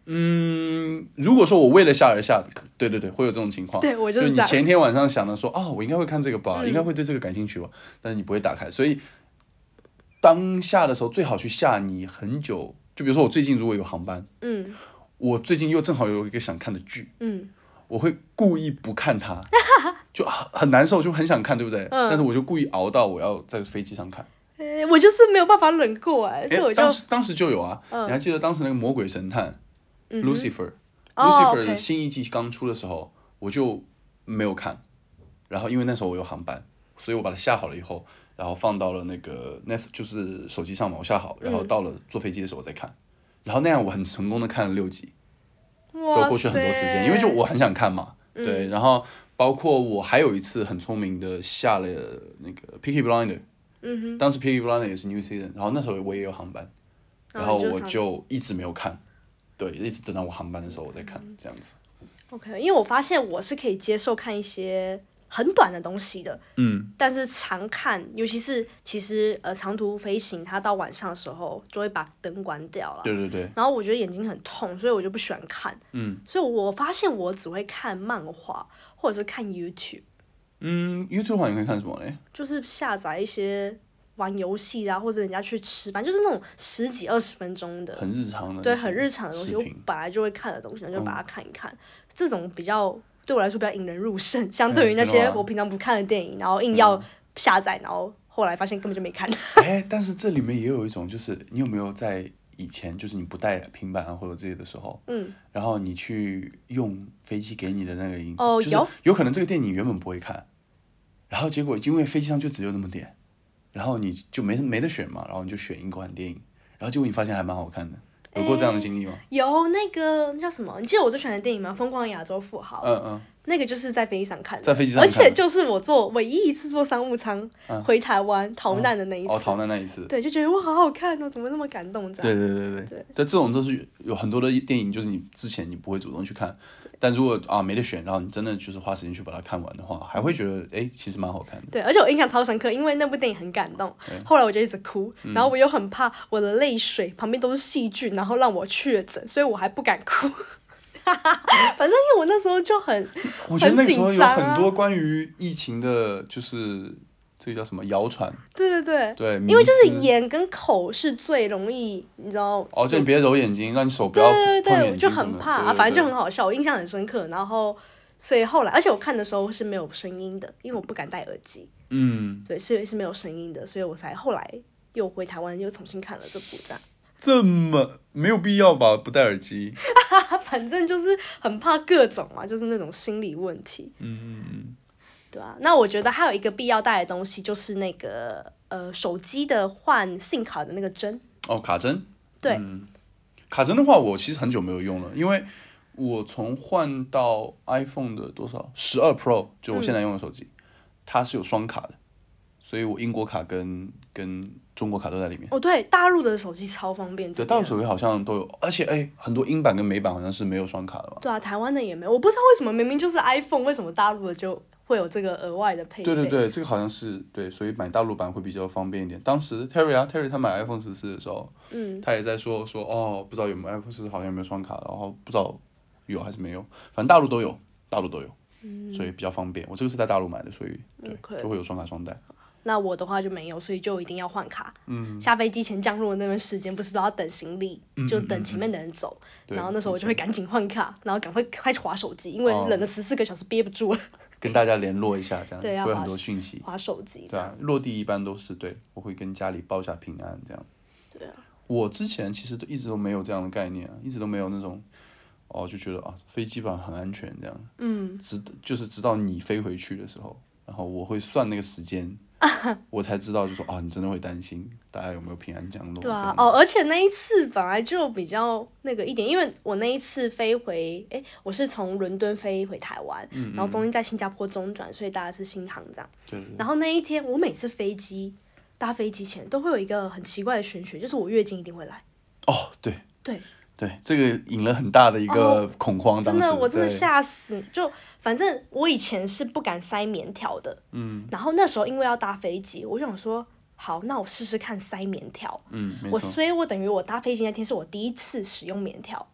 [0.05, 2.43] 嗯，如果说我为了下而下，
[2.77, 3.81] 对对对，会有这种情况。
[3.81, 7.69] 对我就就是是你前一天晚上想的说，啊、我应该会看这个吧，嗯应该会对这个感兴趣吧，
[8.01, 8.99] 但是你不会打开，所以
[10.19, 14.75] 当下的时候最好去下你很久，就比如说我最近如果有航班，嗯。
[15.17, 17.49] 我最近又正好有一个想看的剧，嗯，
[17.89, 19.41] 我会故意不看它，
[20.13, 21.89] 就很很难受，就很想看，对不对？
[21.91, 22.07] 嗯。
[22.09, 24.25] 但是我就故意熬到我要在飞机上看。
[24.55, 28.07] 诶我就是没有办法忍过哎、所以我，就当时当时就有啊，嗯。
[28.07, 29.51] 你还记得当时那个《魔鬼神探》
[30.09, 30.71] 嗯 Lucifer。
[31.15, 33.83] 哦 Lucifer，OK 的新一季刚出的时候，我就
[34.23, 34.81] 没有看，
[35.49, 38.05] 然后因为那时候我有航班，所以我把它下好了以后，
[38.39, 42.95] 然后放到了那个 Net 就是手机上嘛，我下好，然后到了坐飞机的时候我再看，
[43.43, 45.09] 然后那样我很成功的看了六集，
[45.91, 48.45] 都过去很多时间，因为就我很想看嘛，嗯。
[48.45, 49.03] 对，然后
[49.35, 51.87] 包括我还有一次很聪明的下了
[52.39, 53.41] 那个 Peaky Blinder，
[53.81, 56.71] 嗯哼，当时 Peaky Blinder 也是 New Season，然后那时候我也有航班，
[57.33, 58.97] 然后我就一直没有看，
[59.57, 61.73] 对，一直等到我航班的时候我再看，这样子
[62.29, 66.91] ，OK，因为我发现我是可以接受看一些很短的东西的，嗯。
[66.97, 73.01] 但是常看，尤其是其实呃长途飞行，它到晚上的时候就会把灯关掉了。
[73.03, 75.79] 对对对，然后我觉得眼睛很痛，所以我就不喜欢看。
[75.93, 80.01] 嗯所以我发现我只会看漫画或者是看 YouTube，
[80.59, 82.17] 嗯，YouTube 的话你会看什么嘞？
[82.33, 83.77] 就是下载一些
[84.15, 89.63] 玩游戏啊，或者人家去吃饭，就是那种十几二十分钟的，很日常的，对，很日常的东西，我。
[89.85, 91.75] 本来就会看的东西，我就把嗯它看一看。
[92.13, 96.99] 这种比较对我来说比较引人入胜，相对于那些我平常不看的电影，然后硬要
[97.35, 99.29] 下载，然后后来发现根本就没看。
[99.63, 108.87] 哎，但是这里面也有一种，就是你有没有在以前，就是你不带平板啊或者这些的时候，嗯，然后你去用飞机给你的那个音，就是哦有。
[109.03, 110.47] 有可能这个电影原本不会看，
[111.27, 113.15] 然后结果因为飞机上就只有那么点，
[113.71, 116.41] 然后你就没没得选嘛，然后你就选一款电影，
[116.79, 117.99] 然后结果你发现还蛮好看的，
[118.35, 119.13] 有过这样的经历吗？
[119.29, 120.77] 有那个那叫什么？
[120.79, 121.71] 你记得我最喜欢的电影吗？
[121.73, 122.77] 《疯狂亚洲富豪》。
[122.85, 127.49] 嗯嗯，那个就是在飞机上看的，在飞机上而且就是我坐唯一一次坐商务舱、
[127.83, 132.39] 回台湾逃难的那一次，哦，逃难那一次，对，就觉得哇，好好看哦，怎么那么感动这样？
[132.39, 136.55] 对对对对对，但这种都是有很多的电影，就是你之前你不会主动去看，
[136.99, 141.67] 但如果啊没得选，然后你真的就是花时间去把它看完的话，还会觉得哎其实蛮好看的。
[141.71, 143.91] 对，而且我印象超深刻，因为那部电影很感动，
[144.23, 145.33] 后来我就一直哭，嗯。
[145.33, 150.29] 然后我又很怕我的泪水旁边都是细菌，然后让我确诊，所以我还不敢哭。
[151.77, 153.07] 反正因为我那时候就很，
[153.47, 154.35] 我觉得那时候有很紧张啊。
[154.35, 156.93] 很多关于疫情的，就是
[157.37, 167.27] 这个叫什么谣传，对对对，对，因为就是眼跟口是最容易，你知道，哦，就你别揉眼睛，让你手不要对对对，碰眼我就睛什么的很怕，对对反正就很好笑，我印象很深刻。
[167.27, 167.75] 然后，
[168.17, 174.53] 所以后来，而且我看的时候是没有声音的，因为我不敢戴耳机，嗯，对，所以是没有声音的，所以我才后来
[174.93, 176.81] 又回台湾又重新看了这部这样。
[177.19, 178.97] 这么没有必要吧？
[178.97, 179.73] 不戴耳机，
[180.41, 183.91] 反正就是很怕各种嘛，就是那种心理问题。
[183.99, 184.75] 嗯嗯嗯，
[185.29, 191.19] 对啊，那我觉得还有一个必要带的东西就是那个呃手机的换 SIM 卡的那个针。
[191.47, 192.01] 哦，卡针，
[192.41, 192.59] 对，
[193.49, 195.43] 卡针的话，我其实很久没有用了，因为
[195.95, 200.47] 我从换到 iPhone 的多少十二 Pro，就我现在用的手机，
[201.05, 201.95] 它是有双卡的，
[202.59, 205.45] 所以我英国卡跟跟中国卡都在里面。
[205.51, 211.17] 哦对，大陆的手机超方便，对，大陆手机好像都有，而且哎，很多英版跟美版好像是没有双卡的吧？
[211.21, 216.05] 对啊，台湾的也没有，我不知道为什么明明就是 iPhone，为什么大陆的就会有这个额外的配备？
[216.05, 219.19] 对对对，这个好像是对，所以买大陆版会比较方便一点。
[219.19, 225.53] 当时 Terry 啊，Terry 他买 iPhone 十四的时候，嗯，他也在说说哦，不知道有没有 iPhone 十四好像有没有双卡，然后不知道
[226.05, 226.61] 有还是没有，
[226.93, 228.27] 反正大陆都有，大陆都有，
[228.93, 229.67] 所以比较方便。
[229.69, 232.15] 我这个是在大陆买的，所以对就会有双卡双待。
[232.69, 234.71] 那我的话就没有，所以就一定要换卡。
[234.85, 239.19] 嗯，下飞机前降落的那段时间，不是都要等行李，就等前面的人走。
[239.47, 243.99] 然后那时候我就会赶紧换卡，然后赶快开始划手机，因为冷了十四个小时憋不住了，
[244.39, 246.61] 跟大家联络一下，这样对有很多讯息。
[246.63, 247.25] 划手机。
[247.27, 250.65] 对啊，落地一般都是对，我会跟家里报下平安这样。
[251.17, 251.33] 对啊。
[251.65, 254.79] 我之前其实都一直都没有这样的概念啊，一直都没有那种，
[255.47, 257.65] 哦，就觉得啊，飞机吧很安全这样。
[257.79, 262.15] 嗯，直就是直到你飞回去的时候，然后我会算那个时间，
[262.89, 266.01] 我才知道就说啊，你真的会担心大家有没有平安降落。
[266.01, 276.09] 对啊哦，而且那一次本来就比较那个一点，因为我那一次飞回，诶，我是从伦敦飞回台湾，嗯然后中间在新加坡中转，所以大家是新航这样。
[276.29, 278.33] 对，然后那一天，我每次飞机
[278.77, 282.01] 搭飞机前都会有一个很奇怪的玄学，就是我月经一定会来。
[282.47, 283.41] 哦，对对，
[283.79, 287.63] 对，这个引了很大的一个恐慌，当时哦真的，我真的对吓死！
[287.71, 287.89] 就
[288.19, 295.57] 反正我以前是不敢塞棉条的，嗯，然后那时候因为要搭飞机，我就想说，好，那我试试看塞棉条。
[295.69, 299.25] 嗯，我所以，我等于我搭飞机那天是我第一次使用棉条，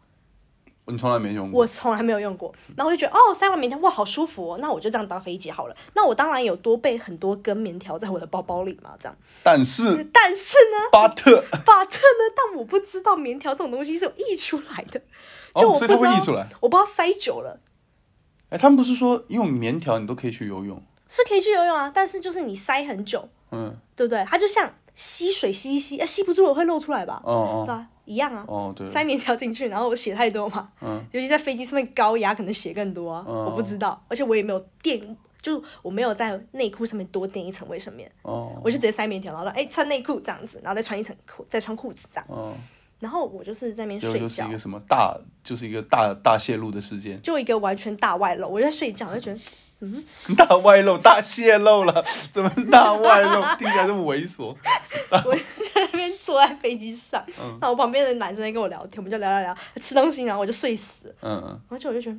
[0.87, 2.53] 你从来没用过，我从来没有用过。
[2.75, 5.75] 然后我就觉得，哦，塞完棉条，哇，好舒服哦，那我就这样当飞机好了。
[5.93, 9.17] 那我当然有多备很多根棉条在我的包包里嘛，这样。
[9.43, 14.99] 但是但是呢，巴特巴特呢，但我不知道棉条这种东西是有溢出来的，
[15.55, 16.47] 就哦，我不知道，所以它会溢出来。
[16.59, 17.59] 我不知道塞久了。
[18.49, 20.81] 哎，他们不是说用棉条你都可以去游泳？
[21.07, 24.23] 是可以去游泳啊，但是就是你塞很久，嗯，对不对？
[24.25, 27.21] 它就像吸水吸一吸，呃，吸不住了会漏出来吧？
[27.23, 28.45] 哦哦对啊，一样啊。
[28.47, 31.03] 哦，对，塞棉条进去，然后我血太多嘛，嗯。
[31.11, 33.45] 尤其在飞机上面高压，可能血更多啊，哦。
[33.49, 38.59] 我不知道，而且我也没有垫，就我没有在内裤上面多垫一层卫生棉，哦。
[38.63, 42.53] 我就直接塞棉条，然后哎穿内裤这样子，然后再穿一层裤，再穿裤子这样，哦，
[42.99, 44.15] 然后我就是在那边睡觉。
[44.15, 49.39] 就就是一，个什么大，就是一个大大泄露的事件，就一个完全大外露，我就在睡觉，我就觉得
[50.37, 53.41] 大外露、大泄露了，怎么是大外露？
[53.57, 54.55] 听起来这么猥琐。
[55.25, 57.49] 我就在那边坐在飞机上，嗯。
[57.59, 62.17] 然后我旁边的男生在跟我聊天，我们就聊聊聊，吃东西，然后我就睡死，嗯嗯，然后就我就觉得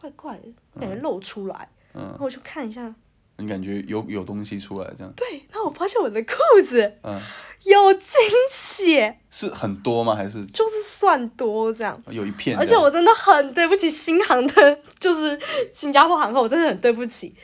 [0.00, 2.94] 怪怪的，感觉露出来，然后我就看一下，
[3.36, 5.12] 你感觉有有东西出来这样？
[5.16, 6.34] 对，然后我发现我的裤
[6.66, 7.20] 子嗯，
[7.64, 8.20] 有惊
[8.50, 10.14] 喜，是很多吗？
[10.14, 10.44] 还是？
[10.46, 12.00] 就是算多这样。
[12.08, 12.58] 有一片？
[12.58, 15.38] 而且我真的很对不起新航的，就是
[15.72, 17.34] 新加坡航空，我真的很对不起，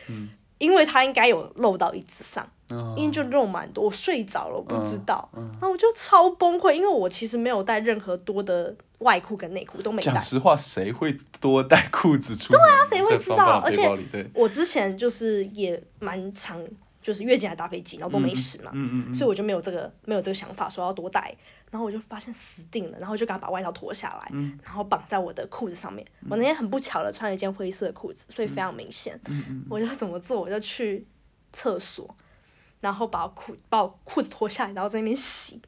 [0.58, 2.94] 因为它应该有漏到椅子上，嗯。
[2.96, 10.12] 因为就漏蛮多，我睡着了，我不知道，嗯然后我就超崩溃，因为我其实没有带任何多的外裤跟内裤都没带。
[10.12, 12.60] 讲，实话，谁会多带裤子出门？
[12.60, 13.62] 对啊谁会知道？
[13.64, 16.60] 而且我之前就是也蛮常
[17.08, 21.34] 就是月经还搭飞机，然后都没事嘛，嗯嗯所以我就没有这个没有这个想法说要多带，
[21.70, 26.06] 然后我就发现死定了，然后就赶快把外套脱下来，嗯然后绑在我的裤子上面。
[26.28, 29.18] 我那天很不巧的穿了一件灰色的裤子，所以非常明显。
[29.24, 31.06] 嗯我就怎么做，我就去
[31.50, 32.14] 厕所，
[32.80, 35.62] 然后把我裤把我裤子脱下来，然后在那边洗。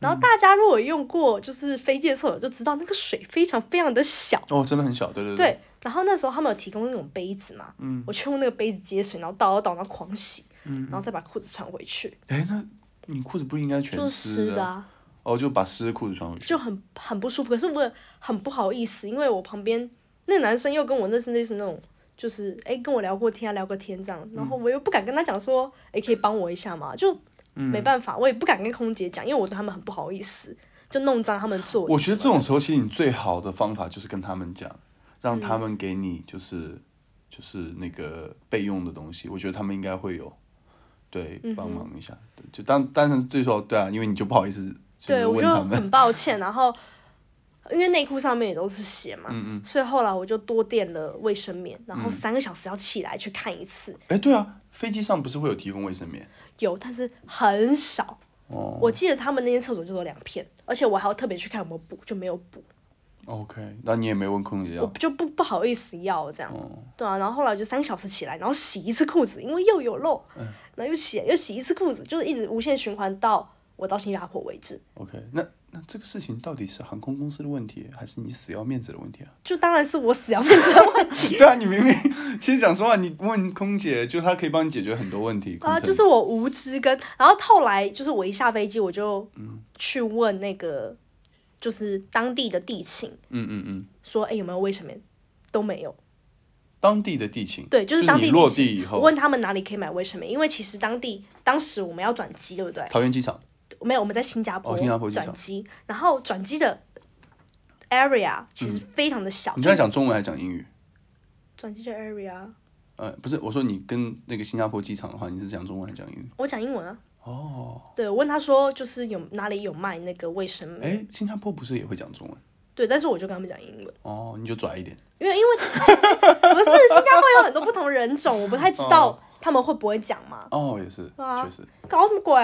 [0.00, 4.42] 然后大家如果用过就是飞机的厕所，就知道那个水非常非常的小。
[4.48, 12.64] 哦，真的很小，对对对，然后那时候他们有提供那种杯子嘛，嗯，我就用那个杯子接水，然后倒倒倒，然后狂洗，嗯，然后再把裤子穿回去，哎，那
[13.06, 14.88] 你裤子不应该全就是湿湿的啊，
[15.22, 16.46] 哦，就把湿的裤子穿回去。
[16.46, 17.50] 就很很不舒服。
[17.50, 19.90] 可是我也很不好意思，因为我旁边
[20.26, 21.80] 那个男生又跟我那是类似那种，
[22.16, 27.18] 就是哎跟我聊过天啊，聊个天这样，然后我又不敢跟他讲说，哎可以帮我一下嘛，就
[27.54, 30.56] 没办法，我也不敢跟空姐讲，因为我对他们很不好意思，
[30.88, 31.92] 就弄脏他们座椅。
[31.92, 34.70] 我觉得这种时候，其实你最好的方法就是跟他们讲，
[35.20, 36.80] 让他们给你就是、
[37.28, 39.28] 就是那个备用的东西。
[39.28, 40.32] 我觉得他们应该会有，
[41.10, 42.16] 对，嗯帮忙一下。
[42.34, 44.74] 对就当当然最说对啊，因为你就不好意思，
[45.06, 45.48] 对，我就。
[45.64, 46.38] 很抱歉。
[46.38, 46.74] 然后
[47.70, 56.26] 因为内裤上面也都是血嘛，嗯所以后来我就多垫了卫生棉，然后三个小时要起来去看一次，哎，对啊，飞机上不是会有提供卫生棉？
[56.58, 58.18] 有，但是很少。
[58.48, 62.60] 哦我记得他们那间厕所就有两片，而且我还要特别去看有没有补，就没有补，
[63.30, 66.52] ，OK，那你也没问空姐要我就不不好意思要这样。
[66.52, 74.80] 哦对啊，然后后来我就三个小时起来，然后洗一次裤子，因为又有漏，嗯然后又洗又洗一次裤子，就是一直无限循环到我到新加坡为止。
[74.94, 79.30] OK，那那这个事情到底是航空公司的问题，还是你死要面子的问题啊？
[79.44, 81.94] 就当然是我死要面子的问题 对啊，你明明
[82.40, 85.56] 其实讲实话，你问空姐，就她可以帮你解决很多问题。
[85.60, 89.26] 啊，就是我无知跟，然后后来就是我一下飞机我就
[89.76, 90.94] 去问那个
[91.60, 95.00] 就是当地的地勤，嗯嗯嗯，说哎、有没有卫生棉，
[95.52, 95.94] 都没有。
[96.80, 102.82] 当地的地勤，对，就是当地你落地以后我，问他们哪里可以买卫生棉，因为其实当地当时我们要转机，对不对？
[102.88, 103.38] 桃园机场，
[103.82, 106.82] 没有，我们在新加坡哦新加坡机场转机，然后转机的
[107.90, 110.64] area 其实非常的小，你就刚才讲中文还是讲英语？
[111.54, 112.48] 转机的 area，
[112.96, 116.26] 呃，不是，我说你跟那个新加坡机场的话，你是讲中文还是讲英语？
[116.38, 116.96] 我讲英文啊。
[117.24, 122.36] 哦，对，我问他说就是有哪里有卖那个卫生棉，哎，新加坡不是也会讲中文？
[122.74, 123.94] 对，但是我就跟他们讲英文。
[124.02, 124.96] 哦，你就拽一点。
[125.18, 130.46] 因为因为其实不是 新加坡有很多不同人种，我不太知道他们会不会讲嘛。
[130.50, 132.40] 哦，也是，啊确实，搞什么鬼？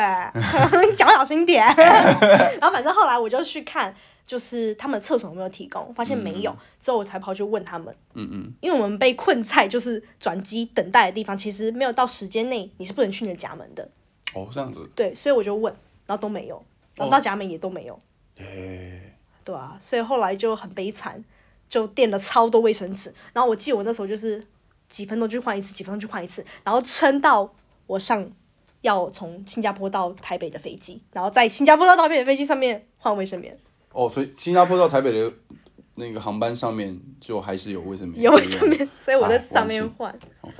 [0.86, 1.64] 你 讲小心点。
[2.60, 3.94] 然后反正后来我就去看，
[4.26, 7.94] 就是他们厕所有没有提供，发现没有，之后我才跑去问他们。
[8.12, 13.88] 嗯嗯，因为我们被困在就是转机等待的地方，其实没有到时间内你是不能去你的家门的。
[14.36, 15.74] 哦，这样子，对，所以我就问，
[16.06, 16.62] 然后都没有，
[16.94, 17.98] 然后到家门也都没有。
[18.36, 21.24] 哎，对啊，所以后来就很悲惨，
[21.70, 23.14] 就垫了超多卫生纸。
[23.32, 24.46] 然后我记得我那时候就是
[24.88, 27.50] 几分钟去换一次，几分钟去换一次，然后撑到
[27.86, 28.30] 我上
[28.82, 33.58] 要从新加坡到台北的飞机，然后在新加坡到台北的飞机上面换卫生棉，
[33.92, 35.32] 哦，所以新加坡到台北的
[35.94, 40.56] 那个航班上面就还是有卫生棉，有卫生棉，所以我在哎上面换，OK，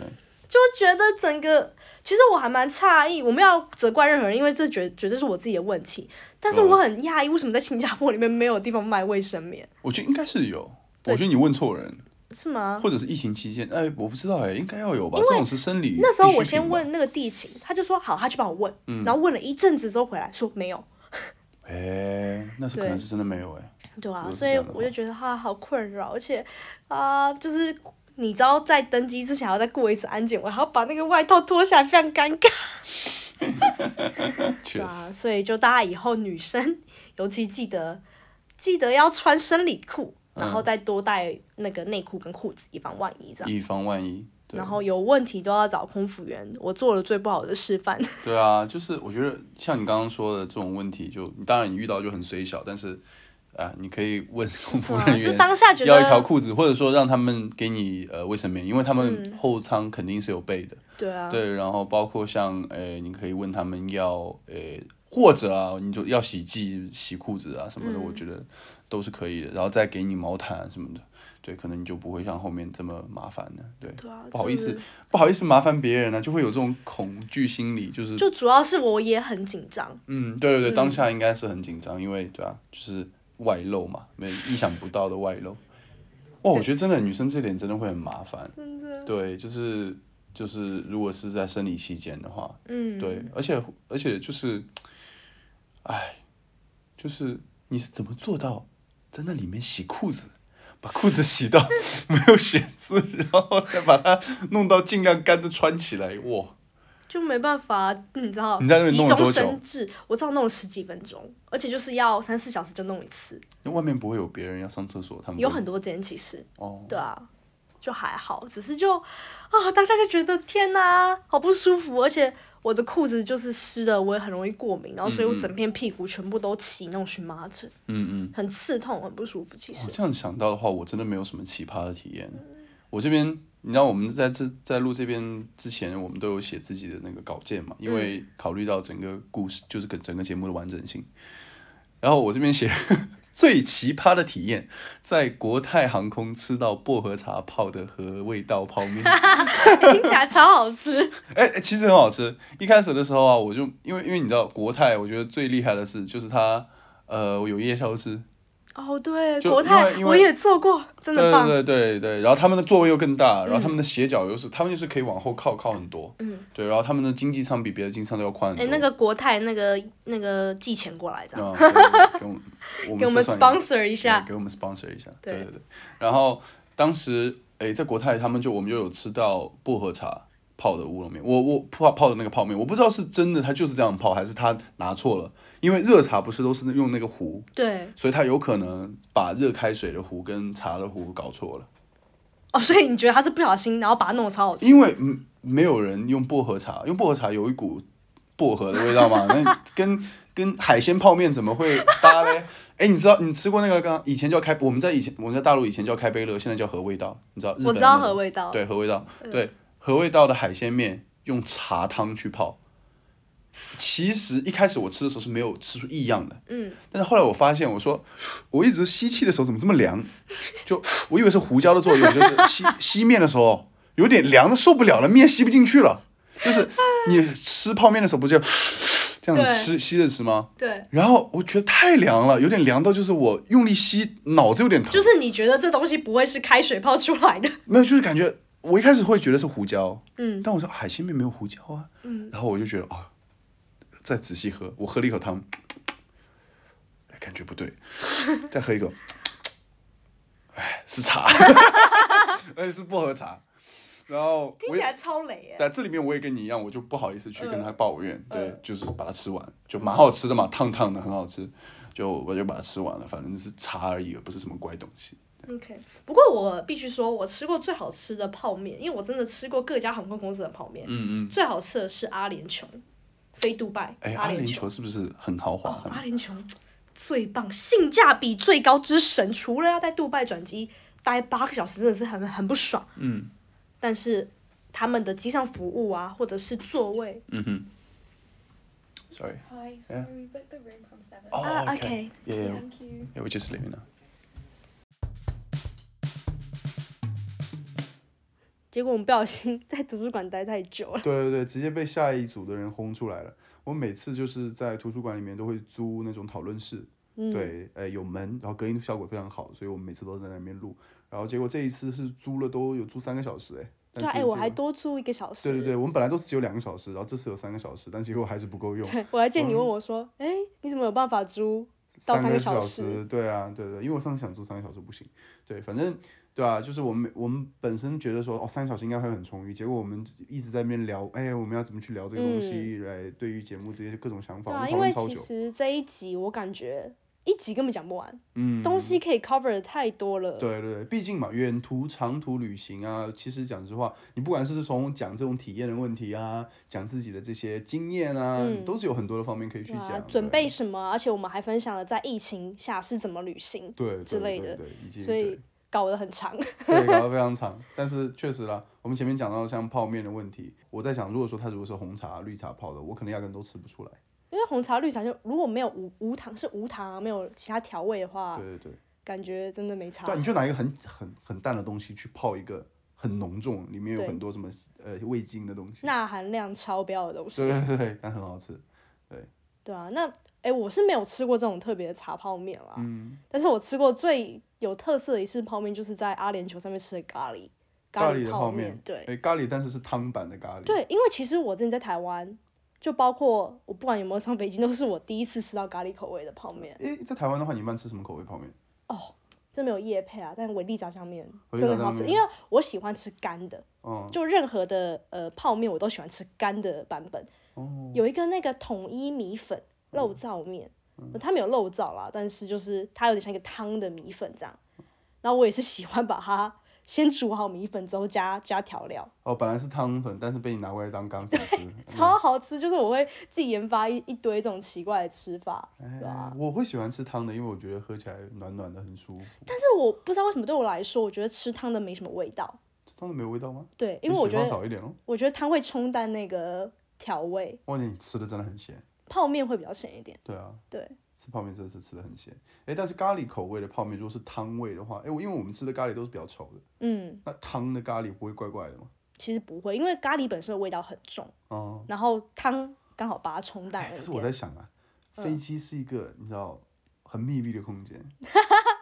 [0.49, 1.75] 就觉得整个。
[2.07, 6.09] 其实我还蛮诧异，我没有责怪任何人，因为这绝绝对是我自己的问题。
[6.39, 9.69] 但是嗯我很讶异，为什么在新加坡里面没有地方卖卫生棉？
[9.83, 10.71] 我觉得应该是有，
[11.07, 11.99] 我觉得你问错人，
[12.31, 12.79] 是吗？
[12.81, 15.19] 或者是疫情期间，哎，我不知道哎，应该要有吧？
[15.19, 15.99] 这种是生理。
[16.01, 20.85] 那时候我先问那个地勤，他就说好，他去帮我问，嗯然后问了一阵子之后回来说没有，
[21.67, 23.73] 哎，那是可能是真的没有哎。
[24.01, 26.45] 对啊，所以我就觉得他好困扰，而且
[26.87, 27.75] 啊、就是
[28.17, 32.49] 你知道在登机之前还要再过一次安检，我还要把那个外套脱下来，非常尴尬，
[34.65, 36.79] 确实，对啊，所以就大家以后女生
[37.17, 38.01] 尤其记得
[38.57, 43.51] 记得要穿生理裤，然嗯后再多带那个内裤跟裤子，以防万一这样。
[43.51, 44.27] 以防万一。
[44.53, 48.01] 然后有问题都要找空服员，我做了最不好的示范。
[48.23, 52.99] 对啊，就是我觉得像你刚刚说的这种问题，就当然你遇到就很虽小，但是
[53.57, 60.77] 啊，你可以问 空服人员当下觉要一条，裤子，或者说让他们给你呃卫生棉，因为他们嗯后舱肯定是有备的。
[60.99, 64.55] 对啊，对，然后包括像呃，你可以问他们要呃，
[65.11, 68.43] 或者啊，你就要洗剂、洗裤子啊什么的，嗯我觉得
[68.89, 69.51] 都是可以的。
[69.53, 71.01] 然后再给你毛毯啊什么的，
[71.43, 73.65] 对，可能你就不会像后面这么麻烦了。
[73.79, 74.79] 对，对啊，不好意思
[75.11, 83.07] 不好意思麻烦别人呢、啊就会有这种恐惧心理，就是就主要是我也很紧张，嗯，对对对，当下应该是很紧张，因为对啊，就是
[83.39, 85.57] 外露嘛，没意想不到的外露。
[86.43, 88.51] 哇，我觉得真的女生这点真的会很麻烦。
[88.55, 89.97] 真的，对，就是
[90.33, 94.63] 就是，如果是在生理期间的话，嗯，对，而且而且就是，
[95.85, 96.17] 哎，
[96.97, 98.67] 就是你是怎么做到
[99.11, 100.31] 在那里面洗裤子，
[100.81, 101.69] 把裤子洗到
[102.09, 104.21] 没有血渍，然后再把它
[104.51, 106.19] 弄到尽量干的穿起来？
[106.21, 106.56] 哇，
[107.09, 109.41] 就没办法，你知道，你在那边急中弄了多久？
[109.41, 115.43] 生智，我知道弄了十几分钟，而且就是要三四小时就弄一次，那外面不会有别人要上厕所，他们会？
[115.43, 117.17] 有很多间其实，哦，对啊，
[117.81, 128.31] 就还好，只是就啊，当下就觉得天哪，好不舒服，而且我的裤子就是湿的，我也很容易过敏，然后所以我整片屁股全部都起那种荨麻疹，嗯嗯。
[128.35, 129.57] 很刺痛，很不舒服。
[129.57, 129.87] 其实。
[129.87, 132.29] 我，这样想到的话，我真的没有什么奇葩的体验。
[132.91, 133.27] 我这边，
[133.63, 141.05] 你知道，我们在这在录这边之前，我们都有写自己的那个稿件嘛，因为考虑到整个故事，就是跟整个节目的完整性。
[142.01, 142.71] 然后我这边写
[143.33, 144.69] 最奇葩的体验，
[145.03, 149.05] 在国泰航空吃到薄荷茶泡的和味道泡面。
[149.93, 151.03] 听起来超好吃。
[151.35, 152.35] 哎、哎其实很好吃。
[152.59, 156.65] 一开始的时候啊，我就因为因为你知道国泰，我觉得最厉害的是就是它
[157.07, 158.21] 呃有夜宵吃，
[158.77, 161.49] 哦，对，国泰我也坐过，真的棒。
[161.49, 171.53] 对对对对，然后他们的座位又更大，然后他们的斜角又是，他们就是可以往后靠靠很多，嗯，对，然后他们的经济舱比别的经济舱都要宽很哎，那个国泰那个那个寄钱过来，这样
[172.21, 174.23] 给我们给我们 sponsor 一下。
[174.29, 175.61] 给我们 sponsor 一下，对对对对。
[175.99, 176.43] 然后
[176.75, 180.27] 当时诶，在国泰他们就我们就有吃到薄荷茶
[180.59, 185.31] 泡的乌龙面，我我泡泡的那个泡面，我不知道是真的他就是这样泡，还是他拿错了，
[185.61, 191.67] 因为热茶不是都是用那个壶，对，所以他有可能把热开水的壶跟茶的壶搞错了。
[192.53, 194.67] 哦，所以你觉得他是不小心，然后把它弄得超好吃？
[194.67, 197.81] 因为嗯没有人用薄荷茶，用薄荷茶有一股
[198.37, 199.99] 薄荷的味道嘛， 那跟
[200.35, 202.45] 跟海鲜泡面怎么会搭嘞？
[202.79, 207.55] 哎，你知道你吃过那个刚以前叫开，我们在以前我们在大陆以前叫开杯乐，现在叫和味道，你知道？
[207.55, 208.51] 日本我知道和味道。
[208.51, 212.59] 对和味道，对和味道的海鲜面用茶汤去泡。
[213.77, 218.03] 其实一开始我吃的时候是没有吃出异样的，嗯，但是后来我发现，我说
[218.51, 220.03] 我一直吸气的时候怎么这么凉？
[220.65, 220.81] 就
[221.11, 226.03] 我以为是胡椒的作用，就是吸 吸面的时候有点凉的受不了了，面吸不进去了。
[226.45, 226.69] 就是
[227.09, 228.39] 你吃泡面的时候不就
[229.23, 230.49] 这样子吃吸着吃吗？
[230.59, 234.93] 对，然后我觉得太凉了，有点凉到就是我用力吸，脑子有点疼。
[234.93, 237.51] 就是你觉得这东西不会是开水泡出来的？
[237.65, 243.09] 没有，就是感觉我一开始会觉得是胡椒，嗯但我说海鲜面没有胡椒啊，嗯，然后我就觉得啊，
[244.07, 245.43] 再仔细喝，我喝了一口汤，
[247.11, 247.73] 哎感觉不对，
[248.49, 248.93] 再喝一口，
[250.55, 251.27] 哎，是茶，
[252.55, 253.43] 而 且是薄荷茶，
[254.07, 255.57] 然后听起来超雷耶。
[255.59, 261.51] 但这里面我也跟你一样，我就不好意思去跟他嗯抱怨，对嗯，就是把它吃完，就蛮好吃的嘛，烫烫的很好吃，
[261.93, 265.19] 就我就把它吃完了，反正是茶而已，不是什么怪东西。
[265.49, 272.65] OK，不过我必须说，我吃过最好吃的泡面，因为我真的吃过各家航空公司的泡面，嗯嗯，最好吃的是阿联酋，
[273.37, 275.71] 飞杜拜，哎，阿联联酋酋是不是很豪华？
[275.71, 276.33] 哦，阿联酋
[276.95, 280.69] 最棒，性价比最高之神，除了要在杜拜转机
[281.03, 282.87] 待八个小时，真的是很很不爽。
[282.97, 283.31] 嗯
[283.79, 284.29] 但是
[284.73, 287.65] 他们的机上服务啊，或者是座位嗯哼
[289.11, 289.35] ，sorry。
[289.51, 291.29] Hi, so we booked the room from seven.
[291.31, 293.07] 哦啊 OK，OK yeah, yeah, Thank you.
[293.15, 293.81] yeah, we just leaving now.
[298.77, 301.01] 结果我们不小心 在图书馆待太久了。
[301.03, 303.35] 对对对，直接被下一组的人轰出来了。
[303.65, 310.77] 我每次就是在图书馆里面都会租那种讨论室，嗯，对，呃，有门，然后隔音效果非常好，所以我们每次都在那边录。
[311.09, 315.49] 然后结果这一次是租了都有租三个小时，哎，但对啊，哎、我还多租一个小时。
[315.49, 318.87] 对对对，我们本来都是只有两个小时，然后这次有三个小时，但结果还是不够用。
[318.91, 320.29] 对我还见你问我说：“哎、
[320.61, 321.67] 你怎么有办法租
[322.05, 323.07] 到三个小时？
[323.07, 325.09] 对啊，对对，因为我上次想租三个小时不行，
[325.47, 325.97] 对，反正
[326.37, 336.93] 对啊，就是我们我们本身觉得说哦三个小时应该会很充裕，结果我们一直在那边聊，哎，我们要怎么去聊这个东西，来对于节目这些各种想法，因为其实这一集我感觉
[337.25, 340.33] 一集根本讲不完，嗯，东西可以 cover 的太多了。
[340.39, 349.93] 对对对，毕竟嘛，远途、长途旅行啊，其实讲实话，你不管是从讲这种体验的问题啊，讲自己的这些经验啊，嗯都是有很多的方面可以去对讲。
[349.93, 350.91] 啊，准备什么？
[350.91, 355.41] 而且我们还分享了在疫情下是怎么旅行，对之类的对对对，以及所以对
[355.77, 356.35] 搞得很长。
[356.67, 357.61] 对，搞得非常长。
[357.75, 363.91] 但是确实啦，我们前面讲到像泡面的问题，我在想，如果说它如果是红茶、绿茶泡的，我可能压根都吃不出来。
[364.31, 370.07] 因为红茶、绿茶就如果没有无无糖是无糖啊，没有其他调味的话，对对对，感觉真的没差。
[370.07, 374.51] 对，你就拿一个很很很淡的东西去泡一个很浓重，里面有很多什么
[374.83, 375.87] 呃味精的东西。
[375.87, 377.43] 钠含量超标的东西。
[377.43, 378.59] 对对对，但很好吃。
[379.63, 380.11] 对啊，那
[380.47, 387.49] 哎、我是没有吃过这种特别的茶泡面啦，嗯，但是我吃过最有特色的一次泡面，就是在阿联酋上面吃的咖喱
[387.91, 388.79] 咖喱的面，面。
[388.85, 390.63] 对哎，咖喱，但是是汤版的咖喱。
[390.63, 392.39] 对，因为其实我之前在台湾，
[392.79, 396.77] 就包括我不管有没有上北京，都是我第一次吃到咖喱口味的泡面。
[396.81, 398.49] 哎，在台湾的话，你一般吃什么口味泡面？
[398.87, 398.97] 哦
[399.53, 407.27] 这没有叶配啊，但维力炸酱面真的很好吃，因为我喜欢吃干的，嗯，就任何的呃泡面我都喜欢吃干的版本。
[407.55, 409.59] 哦，有一个那个统一米粉
[409.97, 410.71] 肉燥面，
[411.19, 414.55] 它没有肉燥啦，但是就是它有点像一个汤的米粉这样。
[415.23, 421.57] 然后我也是喜欢把它先煮好米粉之后加加调料，哦，本来是汤粉，但是被你拿过来当干粉吃。
[421.89, 422.61] 超好吃。
[422.61, 426.01] 就是我会自己研发一一堆这种奇怪的吃法，哎。
[426.39, 429.25] 我会喜欢吃汤的，因为我觉得喝起来暖暖的，很舒服。
[429.45, 432.61] 但是我不知道为什么对我来说，我觉得吃汤的没什么味道。
[432.85, 433.67] 吃汤的没有味道吗？
[433.77, 434.93] 对，因为我觉得少一点哦。
[435.07, 436.71] 我觉得汤会冲淡那个
[437.01, 438.81] 调味，哇，你吃的真的很咸。
[439.09, 440.19] 泡面会比较咸一点。
[440.23, 442.37] 对啊，对，吃泡面真的是吃的很咸。
[442.67, 448.89] 哎，但是咖喱口味的泡面，如果是汤味的话，哎，我因为我们吃的咖喱都是比较稠的，嗯，那汤的咖喱不会怪怪的吗？
[449.19, 454.21] 其实不会，因为咖喱本身的味道很重，哦、然后汤刚好把它冲淡了可是我。
[454.21, 454.69] 在想啊，
[455.15, 456.61] 飞机是一个你知道
[457.03, 457.99] 很密闭的空间。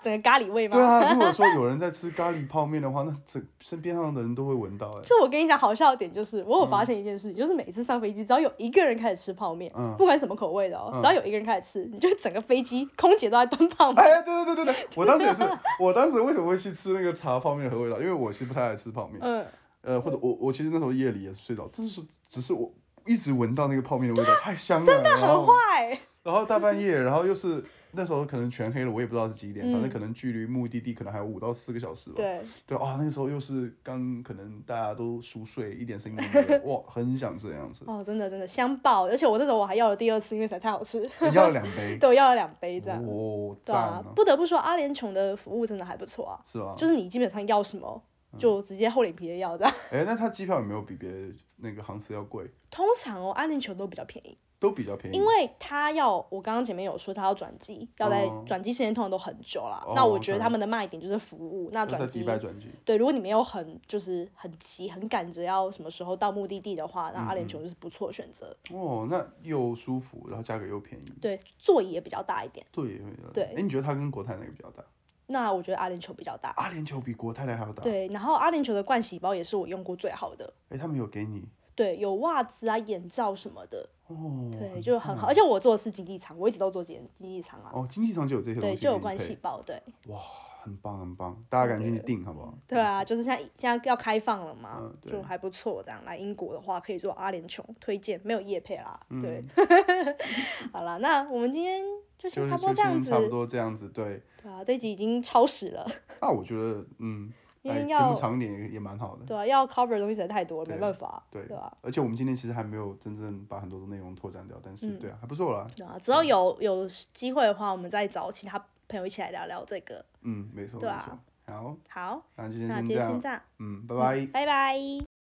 [0.05, 0.77] 整个咖喱味吗？
[0.77, 14.05] 对啊，如果说有人在吃咖喱泡面的话，那整身边上的人都会闻到、哎，就我跟你讲，好笑的点就是，我有发现一件事情，就是每次上飞机，只要有一个人开始吃泡面，嗯不管什么口味的哦，只要有一个人开始吃，你就整个飞机空姐都在端泡面。
[14.05, 15.43] 哎，对对对对对，我当时也是，
[15.81, 17.99] 我当时为什么会去吃那个茶泡面和味道？
[17.99, 19.47] 因为我其实不太爱吃泡面，嗯，
[19.81, 22.71] 呃，或者我我其实那时候夜里也是睡着，但是只是我
[23.07, 25.99] 一直闻到那个泡面的味道，太香了，真的很坏。
[26.25, 27.63] 然后大半夜，然后又是
[27.97, 32.17] 那时候可能全黑了，我也不知道是几点，嗯反正可能距离目的地可能还有五到四个小时吧。
[32.17, 37.85] 对，对啊，那个时候又是刚可能大家都熟睡，一点声音都没有， 哇，很想这样子。
[37.87, 43.03] 哦，真的真的香爆，而且我那时候我还要了第二次，因为实在太好吃，你要了两杯， 对，我要了两杯这样。
[43.05, 46.75] 哦，对啊赞啊，，不得不说阿联酋的服务真的还不错啊，是啊？
[46.77, 48.03] 就是你基本上要什么
[48.39, 49.75] 就直接厚脸皮的要这样。
[49.91, 51.17] 哎，那他机票有没有比别的
[51.57, 52.51] 那个航司要贵？
[52.71, 55.17] 通常哦，阿联酋都比较便宜，都比较便宜。
[55.17, 59.85] 因为他要我刚刚前面有说他要转机，要在哦转机时间通常都很久啦。
[59.87, 68.57] 哦那我觉得他们的卖点就是服务，那转机转机，对，如果你没有很就是很急很赶着要什么时候到目的地的话，那嗯阿联酋就是不错的选择。
[68.73, 72.65] 哦，那又舒服，然后价格又便宜，对，座椅也比较大一点。
[72.73, 72.99] 座椅，
[73.33, 74.83] 对哎，你觉得它跟国泰哪个比较大？
[75.27, 76.53] 那我觉得阿联酋比较大。
[76.57, 80.53] 阿联酋比国泰的还要大。，对，然后阿联酋的盥洗包也是我用过最好的。
[80.69, 85.27] 哎，他们有给你对，有袜子啊、眼罩什么的，哦，对，就很好。
[85.27, 87.71] 而且我做的是经济舱，我一直都做经经济舱啊。
[87.75, 90.19] 哦，经济舱就有这些东西对，就有关系，包，对，哇，
[90.63, 92.55] 很棒很棒，大家赶紧去订好不好？
[92.67, 95.83] 对啊，就是现在现在要开放了嘛，嗯就还不错。
[95.85, 99.43] 这样来英国的话，可以做阿联酋推荐，没有叶配啦，嗯对。
[100.73, 101.83] 好了，那我们今天
[102.17, 104.23] 就是差不多这样子，差不多这样子，对。
[104.43, 105.87] 对啊，这一集已经超时了，
[106.21, 109.25] 那我觉得，嗯，哎，因为要节目长一点也也蛮好的。
[109.25, 111.77] 对啊，要 cover 的东西实在太多了，对没办法，对对吧？
[111.83, 115.67] 而且我们今天其实还没有真正把很多的内容拓展掉，但是嗯对啊，还不错啦。
[115.75, 118.59] 对啊，只要有有机会的话，我们再找其他
[118.89, 120.05] 朋友一起来聊聊这个。
[120.23, 121.19] 嗯，没错对啊没错。
[121.47, 122.95] 好，好，那今天先这，
[123.29, 124.27] 样，嗯，拜拜。
[124.33, 125.14] 拜拜。